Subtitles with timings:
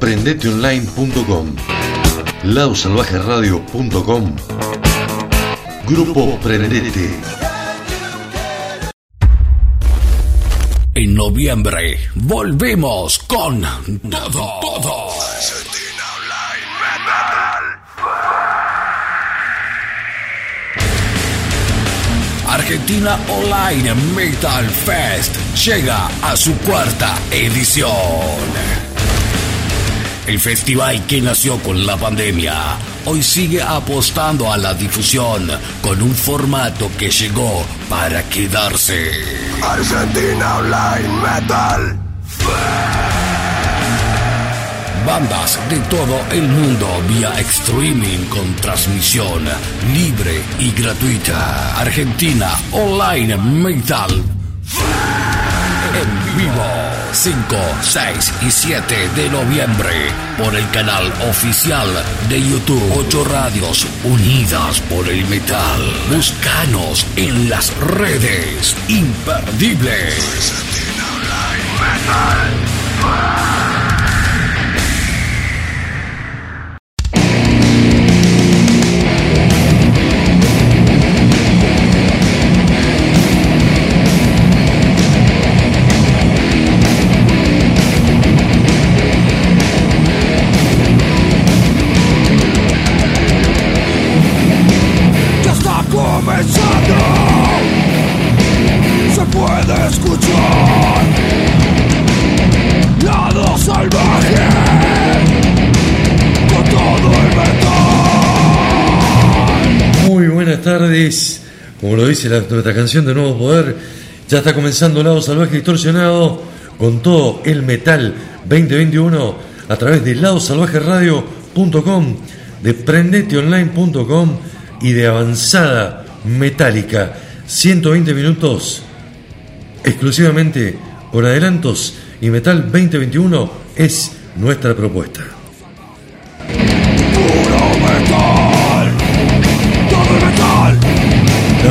[0.00, 1.54] Prendeteonline.com.
[2.44, 4.36] Ladosalvajeradio.com.
[5.86, 7.10] Grupo Prendete.
[10.94, 13.60] En noviembre volvemos con
[14.10, 15.10] todo, todo.
[22.48, 28.89] Argentina Online Metal Fest llega a su cuarta edición.
[30.30, 32.54] El festival que nació con la pandemia
[33.04, 35.50] hoy sigue apostando a la difusión
[35.82, 39.10] con un formato que llegó para quedarse.
[39.60, 41.98] Argentina Online Metal
[45.04, 49.48] Bandas de todo el mundo vía streaming con transmisión
[49.92, 51.76] libre y gratuita.
[51.80, 54.22] Argentina Online Metal
[56.00, 56.64] en vivo
[57.12, 59.90] 5, 6 y 7 de noviembre
[60.38, 61.88] por el canal oficial
[62.28, 65.80] de YouTube 8 Radios Unidas por el Metal.
[66.10, 70.54] Búscanos en las redes imperdibles.
[110.70, 111.42] Tardes.
[111.80, 113.76] Como lo dice nuestra canción de Nuevo Poder,
[114.28, 116.40] ya está comenzando Lado Salvaje Distorsionado
[116.78, 118.14] con todo el metal
[118.44, 119.34] 2021
[119.68, 122.16] a través de ladosalvajeradio.com,
[122.62, 124.38] de prendeteonline.com
[124.82, 127.14] y de Avanzada Metálica.
[127.46, 128.82] 120 minutos
[129.82, 130.78] exclusivamente
[131.10, 135.22] con adelantos y Metal 2021 es nuestra propuesta.
[136.46, 138.69] Puro metal.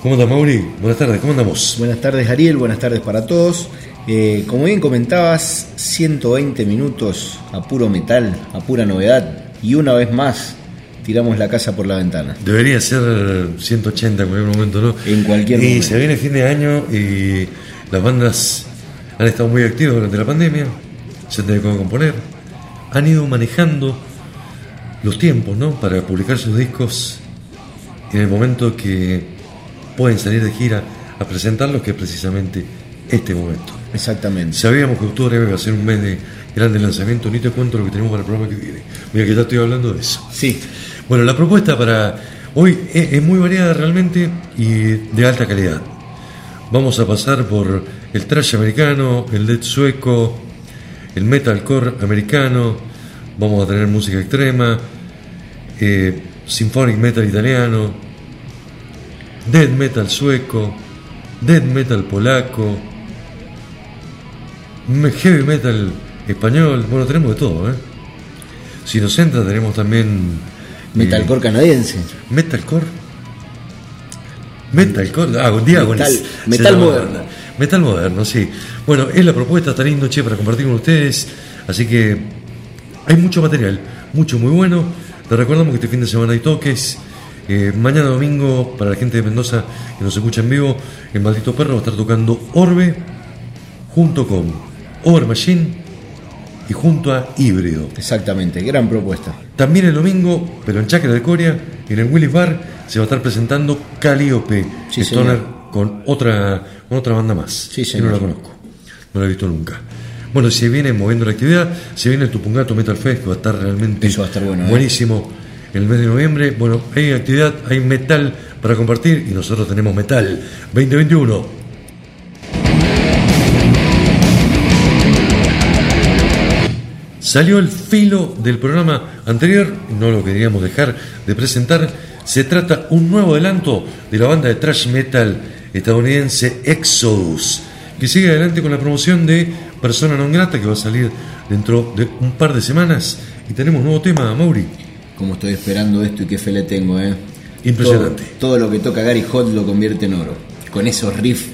[0.02, 0.64] ¿Cómo andas, Mauri?
[0.80, 1.76] Buenas tardes, ¿cómo andamos?
[1.78, 3.68] Buenas tardes Ariel, buenas tardes para todos.
[4.10, 10.10] Eh, como bien comentabas, 120 minutos a puro metal, a pura novedad y una vez
[10.10, 10.56] más
[11.04, 12.34] tiramos la casa por la ventana.
[12.42, 14.94] Debería ser 180 en cualquier momento, ¿no?
[15.04, 15.86] En cualquier y momento.
[15.88, 17.48] se viene fin de año y
[17.92, 18.66] las bandas
[19.18, 20.66] han estado muy activas durante la pandemia,
[21.28, 22.14] se han tenido que componer,
[22.90, 23.94] han ido manejando
[25.02, 25.72] los tiempos, ¿no?
[25.72, 27.20] Para publicar sus discos
[28.14, 29.22] en el momento que
[29.98, 30.82] pueden salir de gira
[31.18, 32.64] a presentarlos, que es precisamente
[33.10, 33.77] este momento.
[33.92, 34.56] Exactamente.
[34.56, 36.18] Sabíamos que octubre iba a ser un mes de
[36.54, 38.82] grandes lanzamientos, ni te cuento lo que tenemos para el programa que viene.
[39.12, 40.28] Mira que ya estoy hablando de eso.
[40.32, 40.60] Sí,
[41.08, 42.16] Bueno, la propuesta para
[42.54, 45.80] hoy es, es muy variada realmente y de alta calidad.
[46.70, 47.82] Vamos a pasar por
[48.12, 50.38] el trash americano, el death sueco,
[51.14, 52.76] el metalcore americano,
[53.38, 54.78] vamos a tener música extrema,
[55.80, 57.92] eh, symphonic metal italiano,
[59.50, 60.74] death metal sueco,
[61.40, 62.76] death metal polaco,
[64.88, 65.92] heavy metal
[66.26, 67.74] español, bueno, tenemos de todo, ¿eh?
[68.84, 70.06] Si nos entra tenemos también...
[70.06, 71.98] eh, metalcore canadiense.
[72.30, 72.86] Metalcore
[74.72, 76.22] Metalcore, ah, Diagonis.
[76.46, 77.20] Metal- metal moderno.
[77.58, 78.48] Metal moderno, sí.
[78.86, 81.28] Bueno, es la propuesta, está lindo, che, para compartir con ustedes.
[81.66, 82.16] Así que
[83.06, 83.80] hay mucho material,
[84.12, 84.84] mucho muy bueno.
[85.28, 86.98] Te recordamos que este fin de semana hay toques.
[87.48, 89.64] Eh, mañana domingo, para la gente de Mendoza
[89.98, 90.76] que nos escucha en vivo,
[91.14, 92.94] el maldito perro va a estar tocando Orbe
[93.94, 94.52] junto con
[95.04, 95.66] Over Machine
[96.68, 97.88] y junto a Híbrido.
[97.96, 99.34] Exactamente, gran propuesta.
[99.56, 101.56] También el domingo, pero en Chacra de Coria,
[101.88, 105.70] en el Willis Bar, se va a estar presentando Calíope, Sí, Stoner, señor.
[105.72, 107.52] con otra, con otra banda más.
[107.52, 108.12] Sí, que no señor.
[108.12, 108.50] la conozco,
[109.14, 109.80] no la he visto nunca.
[110.32, 113.36] Bueno, se viene moviendo la actividad, se viene el Tupungato Metal Fest, que va a
[113.36, 114.68] estar realmente Eso va a estar bueno, ¿eh?
[114.68, 115.30] buenísimo
[115.72, 116.50] el mes de noviembre.
[116.50, 120.38] Bueno, hay actividad, hay metal para compartir y nosotros tenemos metal
[120.74, 121.57] 2021.
[127.28, 129.70] Salió el filo del programa anterior,
[130.00, 130.96] no lo queríamos dejar
[131.26, 131.86] de presentar.
[132.24, 135.38] Se trata un nuevo adelanto de la banda de thrash metal
[135.74, 137.60] estadounidense Exodus,
[138.00, 139.46] que sigue adelante con la promoción de
[139.78, 141.10] Persona Non Grata, que va a salir
[141.50, 143.18] dentro de un par de semanas.
[143.50, 144.64] Y tenemos nuevo tema, Mauri.
[145.14, 147.12] Como estoy esperando esto y qué fe le tengo, ¿eh?
[147.62, 148.22] Impresionante.
[148.40, 150.32] Todo, todo lo que toca Gary Hot lo convierte en oro.
[150.72, 151.44] Con esos riffs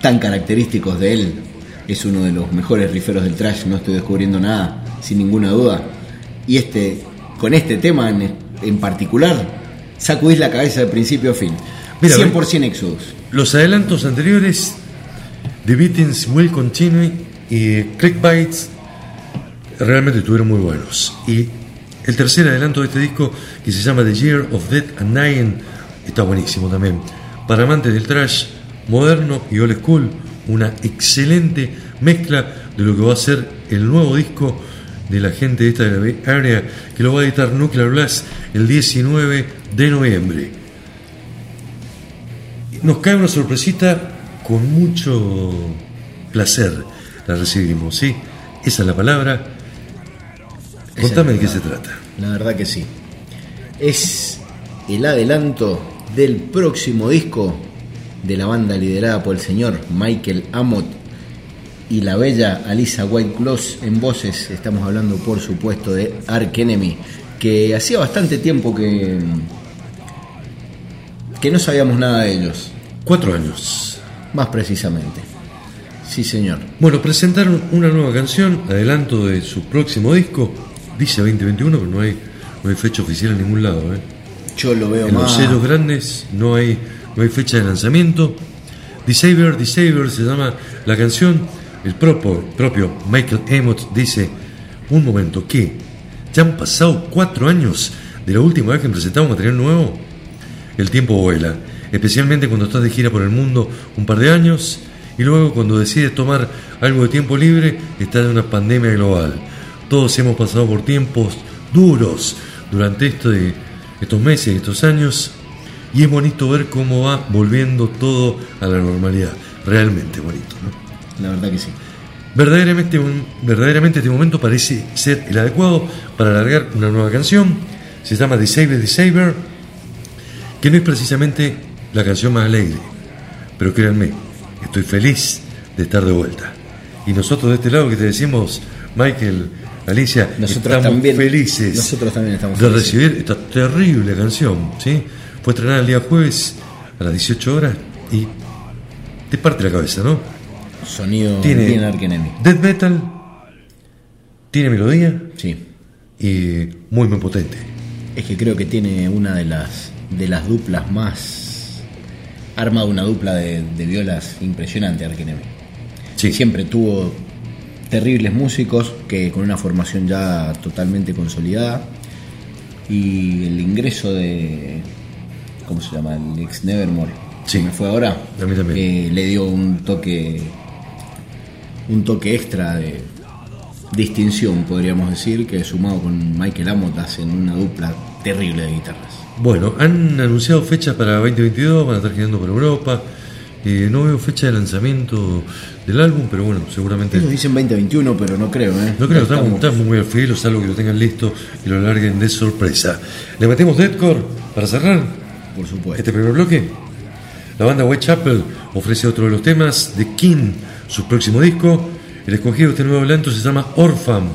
[0.00, 1.34] tan característicos de él,
[1.88, 5.82] es uno de los mejores rifferos del trash, no estoy descubriendo nada, sin ninguna duda.
[6.46, 7.02] Y este,
[7.38, 9.36] con este tema en, en particular,
[9.98, 11.54] sacudís la cabeza de principio a fin.
[12.00, 13.14] Mira, 100% Exodus.
[13.30, 14.74] Los adelantos anteriores,
[15.66, 17.12] The Beatings Will Continue
[17.50, 18.70] y Clickbites,
[19.78, 21.16] realmente estuvieron muy buenos.
[21.26, 21.48] Y
[22.04, 23.32] el tercer adelanto de este disco,
[23.64, 25.54] que se llama The Year of Death and Dying,
[26.06, 27.00] está buenísimo también.
[27.46, 28.46] Para amantes del trash
[28.88, 30.10] moderno y old school,
[30.46, 34.58] una excelente mezcla de lo que va a ser el nuevo disco
[35.08, 36.62] de la gente de esta de la Bay Area,
[36.96, 39.46] que lo va a editar Nuclear Blast el 19
[39.76, 40.50] de noviembre.
[42.82, 44.10] Nos cae una sorpresita
[44.46, 45.52] con mucho
[46.32, 46.84] placer.
[47.26, 48.14] La recibimos, ¿sí?
[48.64, 49.46] Esa es la palabra.
[50.94, 51.98] Esa Contame de qué se trata.
[52.20, 52.84] La verdad que sí.
[53.78, 54.40] Es
[54.88, 55.80] el adelanto
[56.14, 57.56] del próximo disco
[58.22, 60.97] de la banda liderada por el señor Michael Amott
[61.90, 64.50] y la bella Alisa White Gloss en voces.
[64.50, 66.96] Estamos hablando, por supuesto, de Ark Enemy,
[67.38, 69.18] que hacía bastante tiempo que,
[71.40, 72.72] que no sabíamos nada de ellos,
[73.04, 74.00] Cuatro años.
[74.34, 75.20] más precisamente.
[76.08, 76.58] Sí, señor.
[76.80, 80.52] Bueno, presentaron una nueva canción, adelanto de su próximo disco.
[80.98, 82.16] Dice 2021, pero no hay,
[82.62, 83.94] no hay fecha oficial en ningún lado.
[83.94, 83.98] ¿eh?
[84.56, 86.78] Yo lo veo En los sellos grandes no hay,
[87.14, 88.34] no hay fecha de lanzamiento.
[89.06, 91.40] Disabler, Disabler se llama la canción.
[91.84, 94.28] El propio, Michael Amott dice:
[94.90, 95.72] Un momento, ¿qué?
[96.34, 97.92] ¿Ya han pasado cuatro años
[98.26, 99.98] de la última vez que presentamos material nuevo?
[100.76, 101.56] El tiempo vuela,
[101.90, 104.80] especialmente cuando estás de gira por el mundo un par de años
[105.16, 106.48] y luego cuando decides tomar
[106.80, 109.34] algo de tiempo libre, estás en una pandemia global.
[109.88, 111.36] Todos hemos pasado por tiempos
[111.72, 112.36] duros
[112.70, 115.32] durante estos meses, estos años,
[115.92, 119.32] y es bonito ver cómo va volviendo todo a la normalidad.
[119.66, 120.87] Realmente bonito, ¿no?
[121.22, 121.68] La verdad que sí.
[122.34, 125.86] Verdaderamente, un- verdaderamente este momento parece ser el adecuado
[126.16, 127.56] para alargar una nueva canción.
[128.02, 129.32] Se llama Disable Disable,
[130.60, 131.56] que no es precisamente
[131.94, 132.76] la canción más alegre.
[133.58, 134.12] Pero créanme,
[134.62, 135.40] estoy feliz
[135.76, 136.52] de estar de vuelta.
[137.06, 138.60] Y nosotros de este lado que te decimos,
[138.94, 139.50] Michael,
[139.86, 142.92] Alicia, Nosotros estamos también- felices nosotros también estamos de felices.
[142.92, 144.72] recibir esta terrible canción.
[144.78, 145.02] ¿sí?
[145.42, 146.56] Fue estrenada el día jueves
[147.00, 147.74] a las 18 horas
[148.12, 148.26] y
[149.30, 150.20] te parte la cabeza, ¿no?
[150.86, 151.80] Sonido Tiene bien
[152.42, 153.02] death metal,
[154.50, 155.56] tiene melodía Sí.
[156.18, 157.56] y muy muy potente.
[158.16, 161.80] Es que creo que tiene una de las de las duplas más
[162.56, 165.42] arma una dupla de, de violas impresionante Ark Enemy.
[166.16, 167.12] Sí, Siempre tuvo
[167.90, 171.82] terribles músicos que con una formación ya totalmente consolidada
[172.88, 174.80] y el ingreso de
[175.66, 176.16] ¿cómo se llama?
[176.16, 177.12] el ex Nevermore.
[177.46, 177.58] Sí.
[177.58, 178.16] que me fue ahora.
[178.42, 178.78] A mí también.
[178.78, 180.40] eh, le dio un toque
[181.88, 183.00] un toque extra de
[183.96, 189.14] distinción, podríamos decir, que sumado con Michael Amott hacen una dupla terrible de guitarras.
[189.38, 193.02] Bueno, han anunciado fechas para 2022, van a estar girando por Europa.
[193.64, 195.42] Eh, no veo fecha de lanzamiento
[195.86, 197.18] del álbum, pero bueno, seguramente.
[197.18, 198.94] Ellos dicen 2021, pero no creo, ¿eh?
[198.98, 201.32] No creo, estamos, estamos muy al filo, salvo que lo tengan listo
[201.64, 203.00] y lo larguen de sorpresa.
[203.38, 204.20] Le metemos Deadcore
[204.54, 205.02] para cerrar
[205.58, 205.94] por supuesto.
[206.00, 206.68] este primer bloque.
[207.58, 210.52] La banda Whitechapel ofrece otro de los temas de King,
[210.88, 211.88] su próximo disco.
[212.26, 214.28] El escogido de este nuevo adelanto se llama Orphan.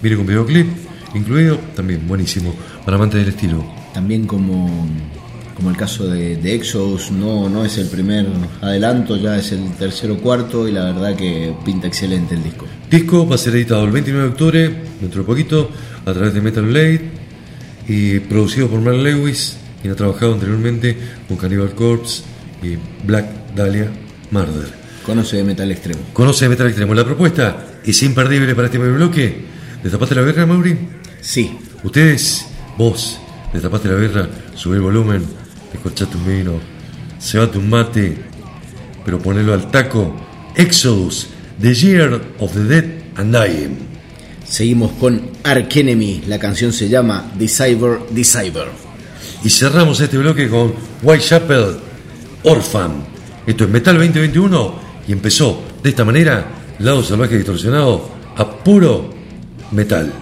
[0.00, 0.68] Viene con videoclip
[1.14, 3.64] incluido, también buenísimo, para amantes del estilo.
[3.92, 4.86] También como
[5.56, 8.26] como el caso de, de Exodus, no, no es el primer
[8.60, 12.66] adelanto, ya es el tercero o cuarto y la verdad que pinta excelente el disco.
[12.90, 15.70] Disco va a ser editado el 29 de octubre, dentro de poquito,
[16.04, 17.00] a través de Metal Blade
[17.88, 20.94] y producido por Mark Lewis, quien ha trabajado anteriormente
[21.26, 22.22] con Cannibal Corpse
[22.62, 22.76] y
[23.06, 23.90] Black Dahlia
[24.30, 24.85] Murder.
[25.06, 26.00] Conoce de metal extremo.
[26.12, 26.92] Conoce Metal Extremo.
[26.92, 29.44] La propuesta es imperdible para este primer bloque.
[29.82, 30.76] ¿Destapaste la guerra, Mauri?
[31.20, 32.46] Sí, Ustedes,
[32.76, 33.20] vos,
[33.52, 35.24] destapaste la guerra, subí el volumen,
[35.72, 36.60] escorchaste un vino,
[37.20, 38.16] cebate un mate,
[39.04, 40.12] pero ponelo al taco.
[40.56, 41.28] Exodus,
[41.60, 42.84] The Year of the Dead
[43.14, 43.78] and Dying.
[44.44, 48.66] seguimos con Ark Enemy, la canción se llama Deceiver, Deceiver.
[49.44, 51.76] Y cerramos este bloque con Whitechapel,
[52.42, 53.04] Orphan.
[53.46, 56.46] Esto es Metal 2021 y empezó de esta manera,
[56.78, 59.10] lado salvaje distorsionado, a puro
[59.70, 60.12] metal.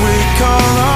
[0.00, 0.93] we call on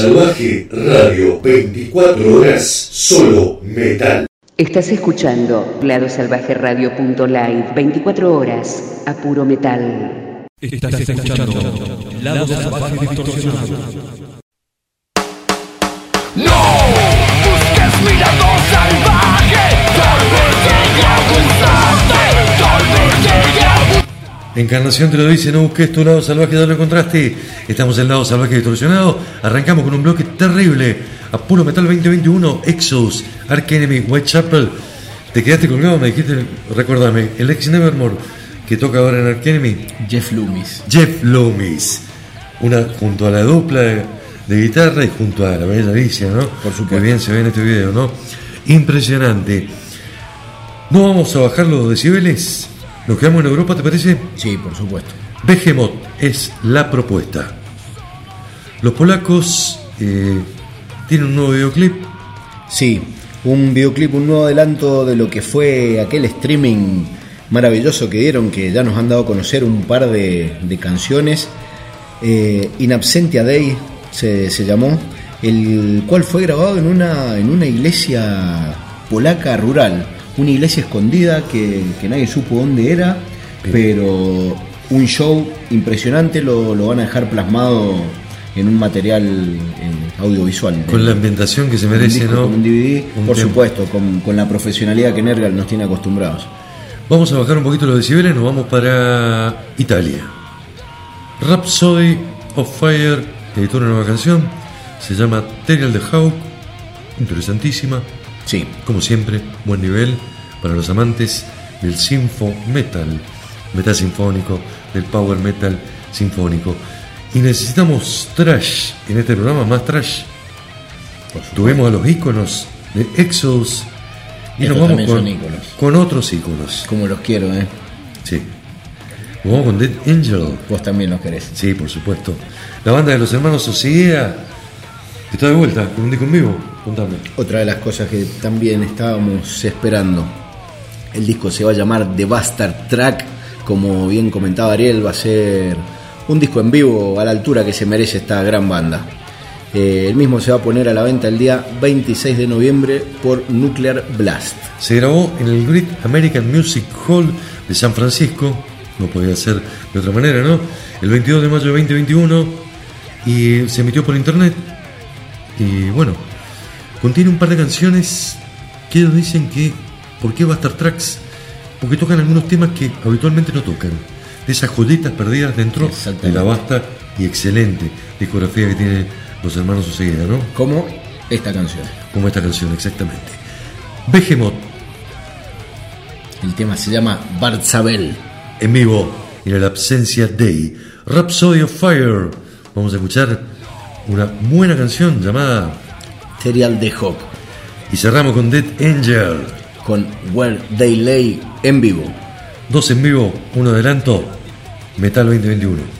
[0.00, 4.24] Salvaje Radio, 24 horas, solo metal.
[4.56, 10.46] Estás escuchando ladosalvajeradio.live 24 horas a puro metal.
[10.58, 11.52] Estás escuchando
[12.22, 13.76] Lado Salvaje Distorsionado.
[16.36, 16.60] ¡No!
[17.44, 19.64] Busques mi lado salvaje
[20.00, 21.16] Tal vez llegue a
[24.56, 27.36] Encarnación te lo dice, no busques tu lado salvaje, ¿dónde lo encontraste?
[27.68, 29.18] Estamos en lado salvaje distorsionado.
[29.42, 31.20] Arrancamos con un bloque terrible.
[31.32, 34.68] A puro metal 2021, Exos, Ark Enemy, Whitechapel.
[35.32, 38.16] Te quedaste colgado, me dijiste, recordame, el ex Nevermore
[38.70, 40.84] que toca ahora en Ark Enemy, Jeff Loomis.
[40.88, 42.02] Jeff Loomis.
[42.60, 44.04] Una, junto a la dupla de,
[44.46, 46.48] de guitarra y junto a la bella Alicia, ¿no?
[46.48, 46.96] Por supuesto.
[46.96, 48.10] Que bien se ve en este video, ¿no?
[48.66, 49.68] Impresionante.
[50.90, 52.68] No vamos a bajar los decibeles.
[53.06, 54.18] Nos quedamos en Europa, ¿te parece?
[54.36, 55.10] Sí, por supuesto.
[55.42, 57.56] Behemoth es la propuesta.
[58.82, 60.38] Los polacos eh,
[61.08, 61.94] tienen un nuevo videoclip.
[62.68, 63.00] Sí,
[63.44, 67.04] un videoclip, un nuevo adelanto de lo que fue aquel streaming
[67.50, 71.48] maravilloso que dieron, que ya nos han dado a conocer un par de, de canciones.
[72.22, 73.76] Eh, In Absentia Day
[74.10, 74.98] se, se llamó,
[75.42, 78.74] el cual fue grabado en una, en una iglesia
[79.08, 83.18] polaca rural, una iglesia escondida que, que nadie supo dónde era,
[83.70, 84.56] pero
[84.90, 87.94] un show impresionante lo, lo van a dejar plasmado
[88.56, 90.84] en un material eh, audiovisual.
[90.86, 92.42] Con la ambientación que se merece, disco, ¿no?
[92.42, 96.46] con un DVD, Un por supuesto, con, con la profesionalidad que Nergal nos tiene acostumbrados.
[97.08, 100.20] Vamos a bajar un poquito los decibeles, nos vamos para Italia.
[101.40, 102.18] Rhapsody
[102.56, 103.24] of Fire
[103.56, 104.42] editó una nueva canción,
[105.00, 106.34] se llama Terial the Hawk,
[107.18, 108.00] interesantísima,
[108.46, 110.16] Sí, como siempre, buen nivel
[110.62, 111.44] para los amantes
[111.82, 113.20] del sinfo metal,
[113.74, 114.60] metal sinfónico,
[114.92, 115.78] del power metal
[116.12, 116.74] sinfónico.
[117.34, 120.22] Y necesitamos trash en este programa, más trash.
[121.54, 123.84] Tuvimos a los íconos de Exodus
[124.58, 125.60] y Estos nos vamos con, íconos.
[125.78, 126.84] con otros íconos.
[126.88, 127.66] como los quiero, ¿eh?
[128.24, 128.42] Sí.
[129.44, 130.58] Nos vamos con Dead Angel.
[130.68, 131.48] Vos también los querés.
[131.54, 132.34] Sí, por supuesto.
[132.84, 134.36] La banda de los hermanos Osiguea
[135.32, 136.56] está de vuelta con un disco en vivo.
[136.84, 137.16] Contame.
[137.36, 140.24] Otra de las cosas que también estábamos esperando.
[141.12, 143.24] El disco se va a llamar The Bastard Track.
[143.64, 145.76] Como bien comentaba Ariel, va a ser
[146.28, 149.04] un disco en vivo a la altura que se merece esta gran banda.
[149.72, 153.04] Eh, el mismo se va a poner a la venta el día 26 de noviembre
[153.22, 154.56] por Nuclear Blast.
[154.80, 157.30] Se grabó en el Great American Music Hall
[157.68, 158.56] de San Francisco,
[158.98, 159.60] no podía ser
[159.92, 160.58] de otra manera, ¿no?
[161.00, 162.46] El 22 de mayo de 2021
[163.26, 164.54] y se emitió por internet.
[165.60, 166.14] Y bueno,
[167.02, 168.36] contiene un par de canciones
[168.90, 169.72] que ellos dicen que,
[170.20, 171.18] ¿por qué Bastard Tracks?
[171.80, 173.92] Porque tocan algunos temas que habitualmente no tocan.
[174.46, 175.90] De esas joyitas perdidas dentro
[176.22, 176.82] de la vasta
[177.18, 179.06] y excelente discografía que tienen
[179.42, 180.38] los hermanos Oseguera, ¿no?
[180.54, 180.86] Como
[181.28, 181.84] esta canción.
[182.12, 183.20] Como esta canción, exactamente.
[184.06, 184.54] Behemoth,
[186.42, 188.16] El tema se llama Barzabel.
[188.60, 190.74] en vivo, en la absencia Day.
[191.06, 192.30] Rhapsody of Fire.
[192.74, 193.42] Vamos a escuchar
[194.08, 195.72] una buena canción llamada.
[196.42, 197.18] Serial de Hawk.
[197.92, 199.46] Y cerramos con Dead Angel.
[199.84, 202.04] Con Where They Lay en vivo.
[202.68, 204.24] Dos en vivo, uno adelanto.
[204.96, 205.99] Metal 2021.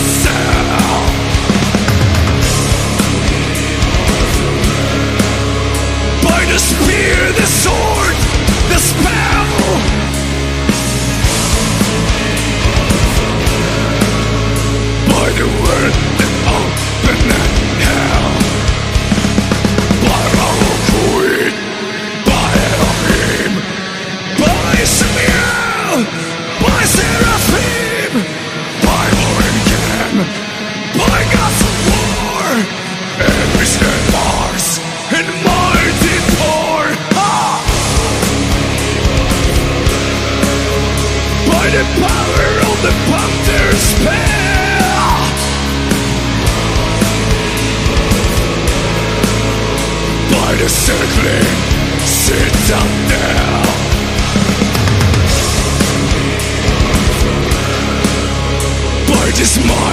[6.83, 8.15] spear, sword.
[15.07, 16.10] By the word.
[59.41, 59.90] Just my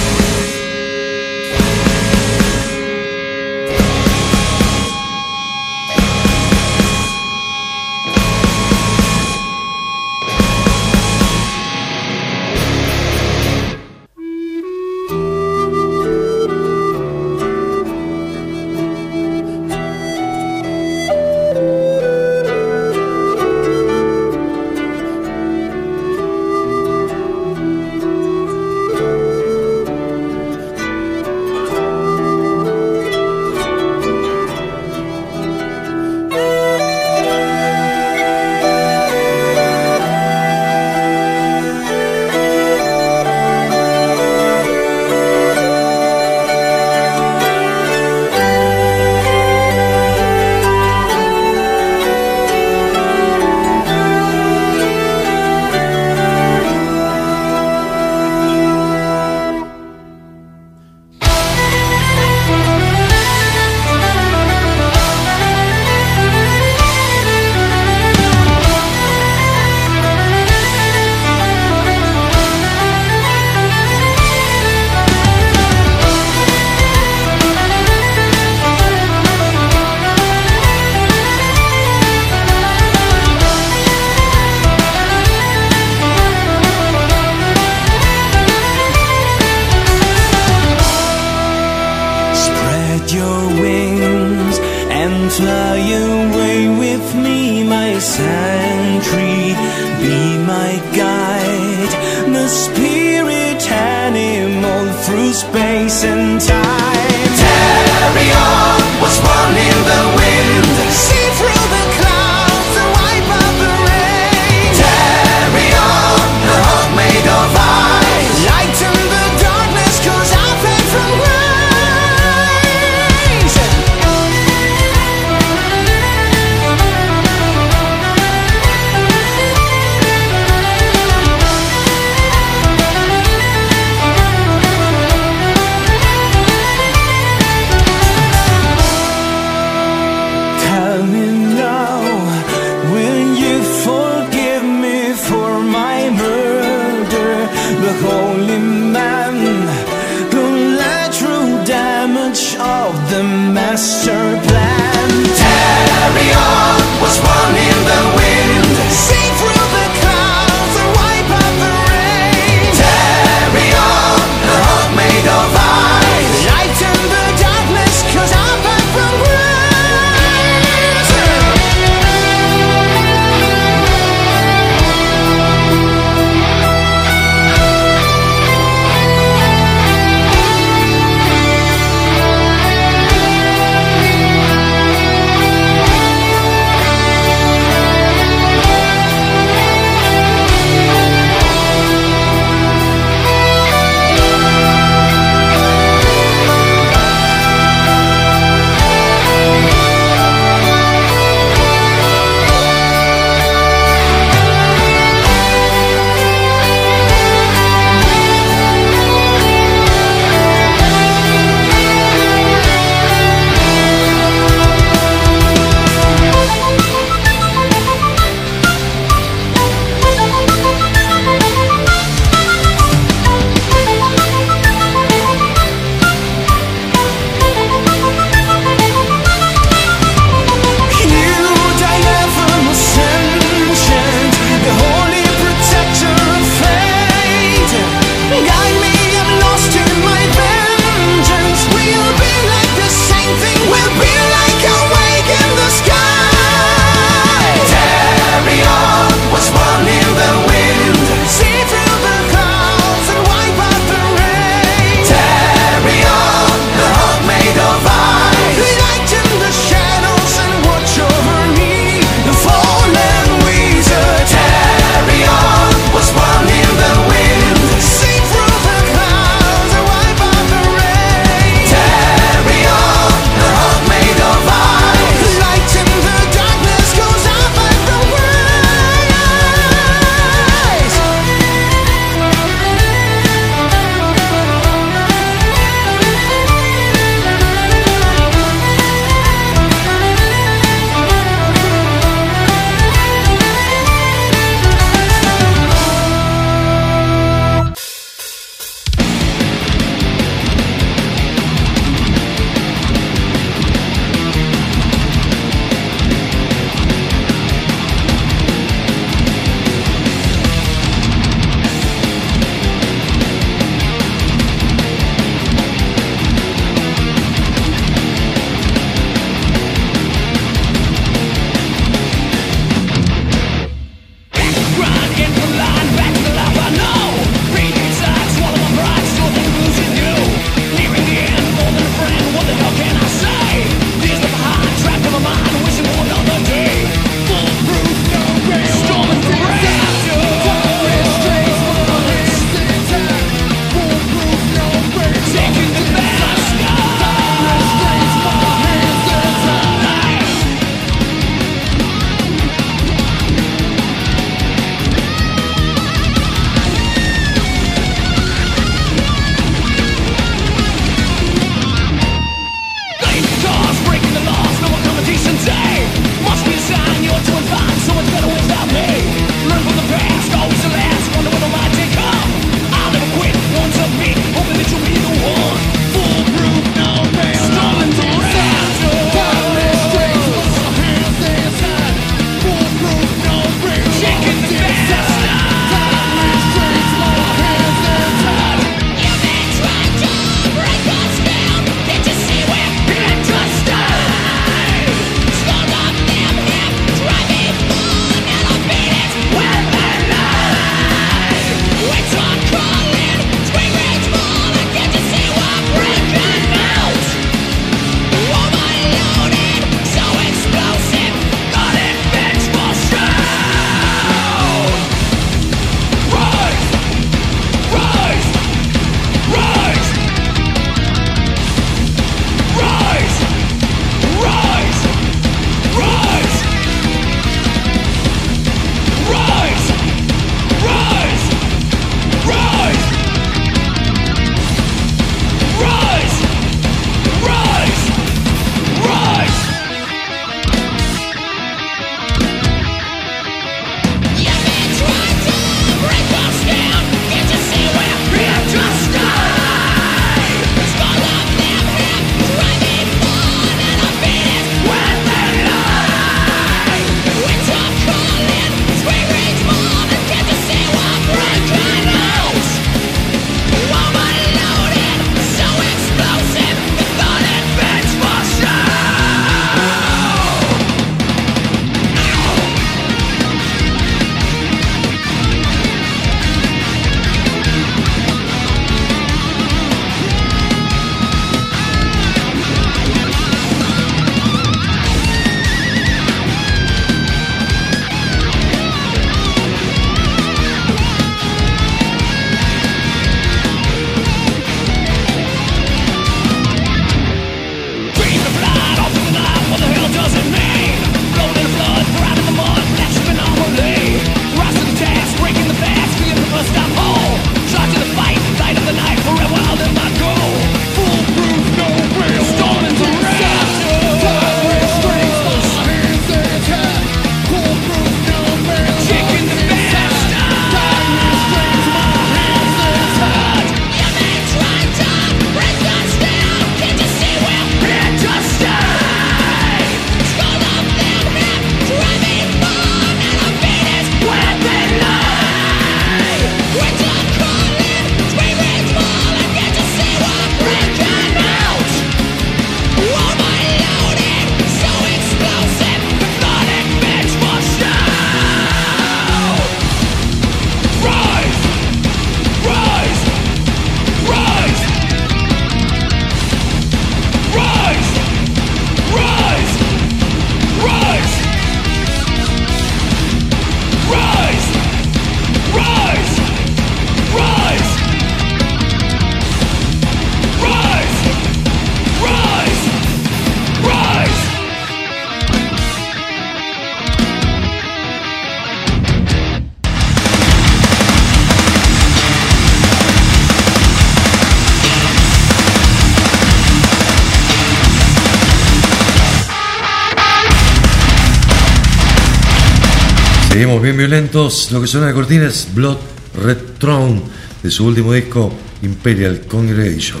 [593.52, 594.50] Seguimos bien violentos.
[594.50, 595.76] Lo que suena de cortina es Blood
[596.24, 597.02] Red Throne
[597.42, 598.32] de su último disco
[598.62, 600.00] Imperial Congregation.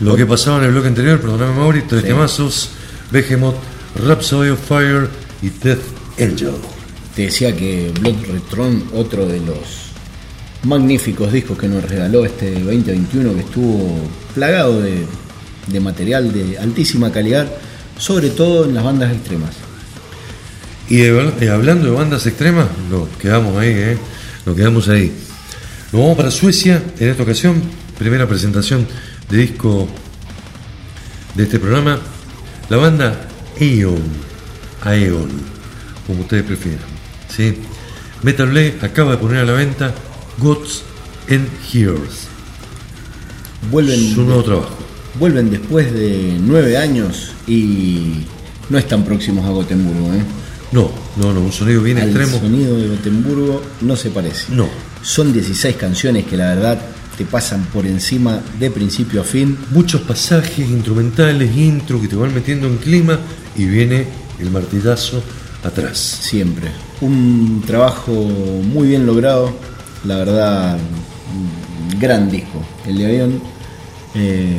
[0.00, 2.70] Lo que pasaba en el bloque anterior, perdóname Mauri, tres temazos,
[3.12, 3.54] Behemoth,
[4.04, 5.08] Rhapsody of Fire
[5.40, 5.84] y Death
[6.18, 6.54] Angel.
[7.14, 9.92] Te decía que Blood Red Throne, otro de los
[10.64, 14.00] magníficos discos que nos regaló este 2021, que estuvo
[14.34, 15.06] plagado de,
[15.70, 17.46] de material de altísima calidad,
[17.98, 19.50] sobre todo en las bandas extremas.
[20.88, 23.98] Y de- eh, hablando de bandas extremas, nos quedamos ahí, ¿eh?
[24.46, 25.12] Nos quedamos ahí.
[25.92, 27.62] Nos vamos para Suecia en esta ocasión.
[27.98, 28.86] Primera presentación
[29.30, 29.88] de disco
[31.34, 31.98] de este programa.
[32.70, 33.28] La banda
[33.60, 34.02] Aeon.
[34.82, 35.28] Aeon,
[36.06, 36.80] como ustedes prefieran.
[37.34, 37.58] ¿sí?
[38.22, 39.92] Metal Blade acaba de poner a la venta
[40.38, 40.82] Gods
[41.30, 42.28] and Heroes.
[43.70, 44.78] Vuelven, Su nuevo trabajo.
[45.18, 48.24] Vuelven después de nueve años y
[48.70, 50.12] no están próximos a Gotemburgo.
[50.14, 50.22] ¿eh?
[50.72, 52.38] No, no, no, un sonido bien Al extremo.
[52.38, 54.52] sonido de Gotemburgo no se parece.
[54.54, 54.68] No.
[55.02, 56.78] Son 16 canciones que la verdad
[57.16, 59.56] te pasan por encima de principio a fin.
[59.70, 63.18] muchos pasajes instrumentales, intro que te van metiendo en clima
[63.56, 64.06] y viene
[64.38, 65.22] el martillazo
[65.64, 65.98] atrás.
[65.98, 66.68] Siempre.
[67.00, 69.52] Un trabajo muy bien logrado.
[70.04, 70.78] La verdad,
[71.34, 72.62] un gran disco.
[72.86, 73.40] El de Avión.
[74.14, 74.58] eh,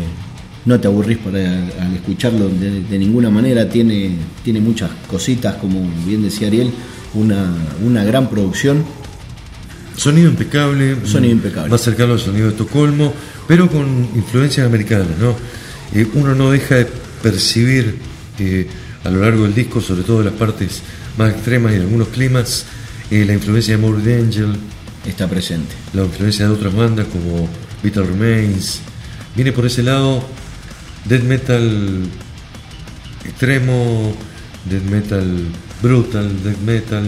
[0.66, 3.68] no te aburrís por, al, al escucharlo de, de ninguna manera.
[3.70, 4.12] Tiene,
[4.44, 6.72] tiene muchas cositas, como bien decía Ariel.
[7.14, 7.52] Una,
[7.84, 8.84] una gran producción.
[9.96, 11.70] Sonido impecable, Sonido impecable.
[11.70, 13.14] más cercano al sonido de Estocolmo,
[13.48, 13.86] pero con
[14.16, 15.36] influencias americanas, ¿no?
[15.94, 16.88] Eh, uno no deja de
[17.22, 17.98] percibir
[18.40, 18.68] eh,
[19.04, 20.82] a lo largo del disco, sobre todo en las partes
[21.18, 22.66] más extremas y en algunos climas,
[23.12, 24.56] eh, la influencia de Morbid Angel,
[25.06, 25.74] Está presente.
[25.94, 27.50] la influencia de otras bandas como
[27.82, 28.82] Vital Remains.
[29.36, 30.24] Viene por ese lado
[31.06, 32.04] death metal
[33.26, 34.14] extremo,
[34.70, 35.26] death metal
[35.82, 37.04] brutal, death metal.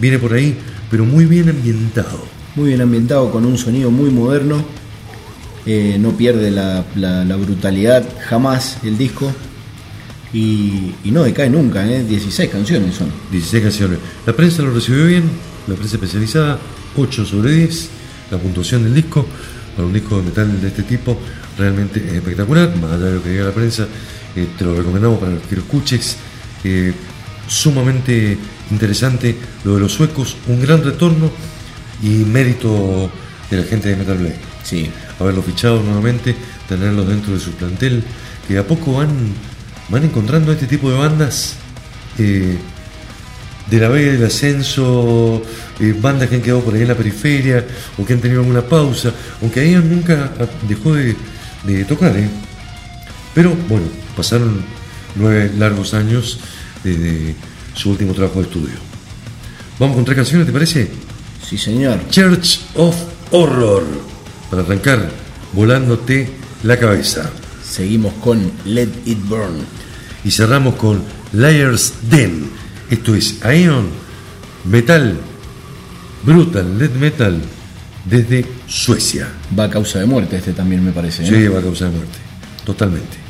[0.00, 0.56] Viene por ahí,
[0.90, 2.24] pero muy bien ambientado.
[2.56, 4.64] Muy bien ambientado, con un sonido muy moderno.
[5.66, 9.32] Eh, no pierde la, la- la brutalidad jamás el disco.
[10.32, 12.04] Y, y no decae nunca, ¿eh?
[12.04, 13.08] 16 canciones son.
[13.32, 13.98] 16 canciones.
[14.26, 15.24] La prensa lo recibió bien,
[15.66, 16.58] la prensa especializada,
[16.96, 17.88] 8 sobre 10.
[18.30, 19.24] La puntuación del disco,
[19.78, 21.16] para un disco de metal de este tipo,
[21.56, 22.74] realmente es espectacular.
[22.78, 23.86] Más allá de lo que diga la prensa,
[24.34, 26.16] eh, te lo recomendamos para que lo escuches.
[26.64, 26.92] Eh,
[27.46, 28.36] sumamente
[28.72, 31.30] interesante lo de los suecos, un gran retorno
[32.02, 33.08] y mérito
[33.48, 36.34] de la gente de Metal Blade Sí, haberlos fichado nuevamente,
[36.68, 38.02] tenerlos dentro de su plantel,
[38.48, 39.10] que de a poco van,
[39.90, 41.54] van encontrando este tipo de bandas
[42.18, 42.58] eh,
[43.70, 45.42] de la vega del ascenso,
[45.80, 47.64] eh, bandas que han quedado por ahí en la periferia
[47.98, 49.12] o que han tenido alguna pausa,
[49.42, 50.32] aunque ahí nunca
[50.68, 51.14] dejó de,
[51.64, 52.16] de tocar.
[52.16, 52.28] ¿eh?
[53.34, 54.62] Pero bueno, pasaron
[55.16, 56.40] nueve largos años
[56.82, 57.34] desde
[57.74, 58.74] su último trabajo de estudio.
[59.78, 60.90] Vamos con tres canciones, ¿te parece?
[61.48, 61.98] sí señor.
[62.10, 62.94] Church of
[63.30, 63.84] Horror.
[64.50, 65.10] Para arrancar,
[65.52, 66.28] volándote
[66.62, 67.30] la cabeza.
[67.64, 69.64] Seguimos con Let It Burn.
[70.24, 71.02] Y cerramos con
[71.32, 72.50] Liars Den.
[72.90, 73.88] Esto es Aeon
[74.64, 75.18] Metal,
[76.24, 77.40] Brutal, Death Metal,
[78.04, 79.28] desde Suecia.
[79.58, 81.24] Va a causa de muerte este también me parece.
[81.24, 81.26] ¿eh?
[81.26, 82.18] Sí, va a causar muerte.
[82.64, 83.27] Totalmente.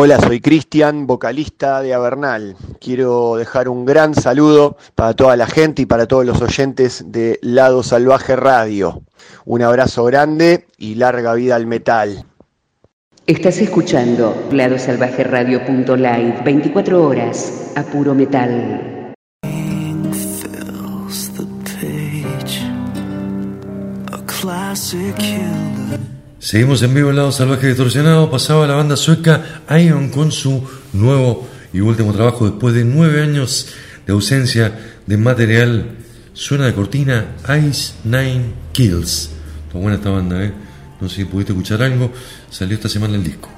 [0.00, 2.54] Hola, soy Cristian, vocalista de Avernal.
[2.80, 7.40] Quiero dejar un gran saludo para toda la gente y para todos los oyentes de
[7.42, 9.02] Lado Salvaje Radio.
[9.44, 12.24] Un abrazo grande y larga vida al metal.
[13.26, 19.14] Estás escuchando ladosalvajeradio.live 24 horas a puro metal.
[24.40, 26.07] classic killer.
[26.40, 28.30] Seguimos en vivo en Lado Salvaje Distorsionado.
[28.30, 30.62] Pasaba la banda sueca Ion con su
[30.92, 33.66] nuevo y último trabajo después de nueve años
[34.06, 35.96] de ausencia de material.
[36.34, 37.34] Suena de cortina
[37.66, 39.30] Ice Nine Kills.
[39.66, 40.52] Está buena esta banda, ¿eh?
[41.00, 42.12] No sé si pudiste escuchar algo.
[42.50, 43.57] Salió esta semana el disco.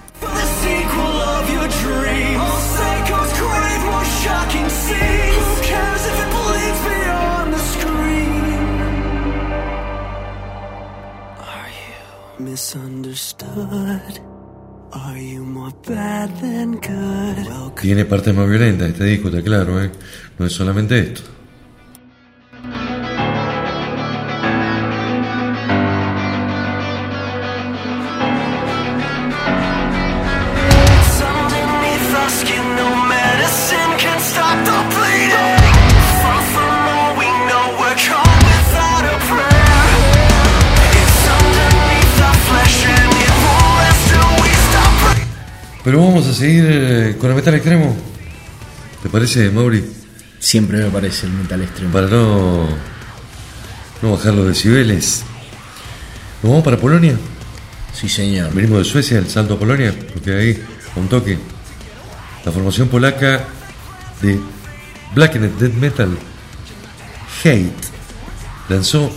[17.80, 19.90] Tiene partes más violentas este disco, está claro, ¿eh?
[20.38, 21.22] No es solamente esto.
[46.40, 47.94] Seguir eh, con el metal extremo.
[49.02, 49.84] ¿Te parece, Mauri?
[50.38, 51.92] Siempre me parece el metal extremo.
[51.92, 52.66] Para no,
[54.00, 55.22] no bajar los decibeles.
[56.42, 57.14] ¿Nos vamos para Polonia?
[57.92, 58.54] Sí, señor.
[58.54, 60.64] Venimos de Suecia, el salto a Polonia, porque ahí,
[60.96, 61.38] un toque.
[62.46, 63.44] La formación polaca
[64.22, 64.40] de
[65.14, 66.18] Blackened Death Metal,
[67.44, 67.70] Hate,
[68.70, 69.12] lanzó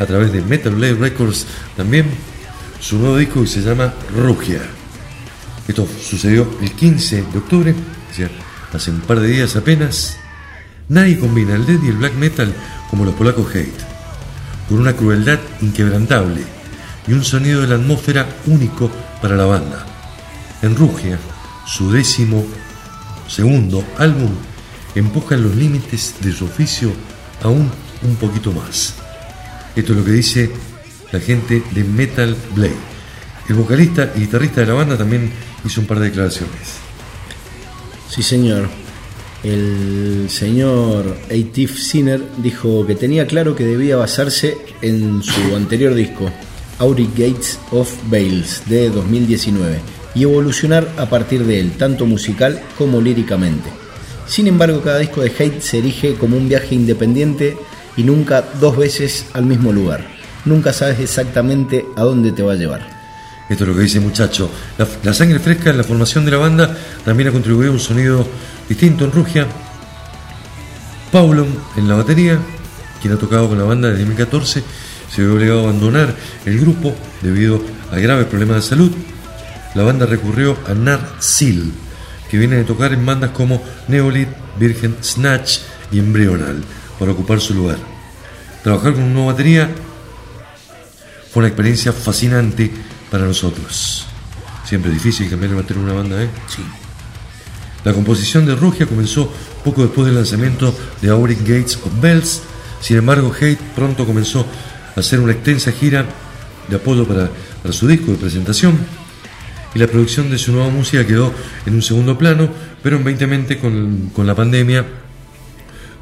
[0.00, 1.46] a través de Metal Blade Records
[1.76, 2.06] también
[2.80, 4.62] su nuevo disco que se llama Rugia.
[5.68, 7.74] Esto sucedió el 15 de octubre,
[8.72, 10.16] hace un par de días apenas.
[10.88, 12.54] Nadie combina el death y el black metal
[12.88, 13.84] como los polacos Hate,
[14.68, 16.42] con una crueldad inquebrantable
[17.08, 18.90] y un sonido de la atmósfera único
[19.20, 19.84] para la banda.
[20.62, 21.18] En Rugia,
[21.66, 22.44] su décimo
[23.28, 24.30] segundo álbum,
[24.94, 26.92] empuja los límites de su oficio
[27.42, 27.70] aún
[28.02, 28.94] un poquito más.
[29.74, 30.50] Esto es lo que dice
[31.12, 32.76] la gente de Metal Blade.
[33.48, 35.30] El vocalista y guitarrista de la banda también
[35.66, 36.86] hizo un par de declaraciones.
[38.08, 38.68] Sí, señor.
[39.42, 46.30] El señor Eitif Sinner dijo que tenía claro que debía basarse en su anterior disco,
[46.78, 49.78] Auric Gates of Bales, de 2019,
[50.14, 53.68] y evolucionar a partir de él, tanto musical como líricamente.
[54.26, 57.56] Sin embargo, cada disco de Hate se erige como un viaje independiente
[57.96, 60.04] y nunca dos veces al mismo lugar.
[60.44, 62.95] Nunca sabes exactamente a dónde te va a llevar.
[63.48, 64.50] Esto es lo que dice el muchacho.
[65.04, 68.26] La, sangre fresca en la formación de la banda también ha contribuido a un sonido
[68.68, 69.46] distinto en Rugia.
[71.12, 72.38] Paulo en la batería,
[73.00, 74.64] quien ha tocado con la banda desde 2014,
[75.08, 78.92] se vio obligado a abandonar el grupo debido a graves problemas de salud.
[79.76, 81.70] La banda recurrió a Nar Seal,
[82.28, 84.28] que viene de tocar en bandas como Neolith,
[84.58, 85.58] Virgen, Snatch
[85.92, 86.64] y Embryonal,
[86.98, 87.78] para ocupar su lugar.
[88.64, 89.70] Trabajar con una nueva batería
[91.30, 92.72] fue una experiencia fascinante
[93.10, 94.06] para nosotros.
[94.64, 96.28] Siempre es difícil cambiar el batería de una banda, ¿eh?
[96.48, 96.62] Sí.
[97.84, 99.32] La composición de Rugia comenzó
[99.64, 102.42] poco después del lanzamiento de Auric Gates of Bells.
[102.80, 104.44] Sin embargo, Hate pronto comenzó
[104.96, 106.04] a hacer una extensa gira
[106.68, 107.30] de apoyo para,
[107.62, 108.76] para su disco de presentación.
[109.72, 111.32] Y la producción de su nueva música quedó
[111.64, 112.48] en un segundo plano,
[112.82, 114.84] pero en 2020 con, con la pandemia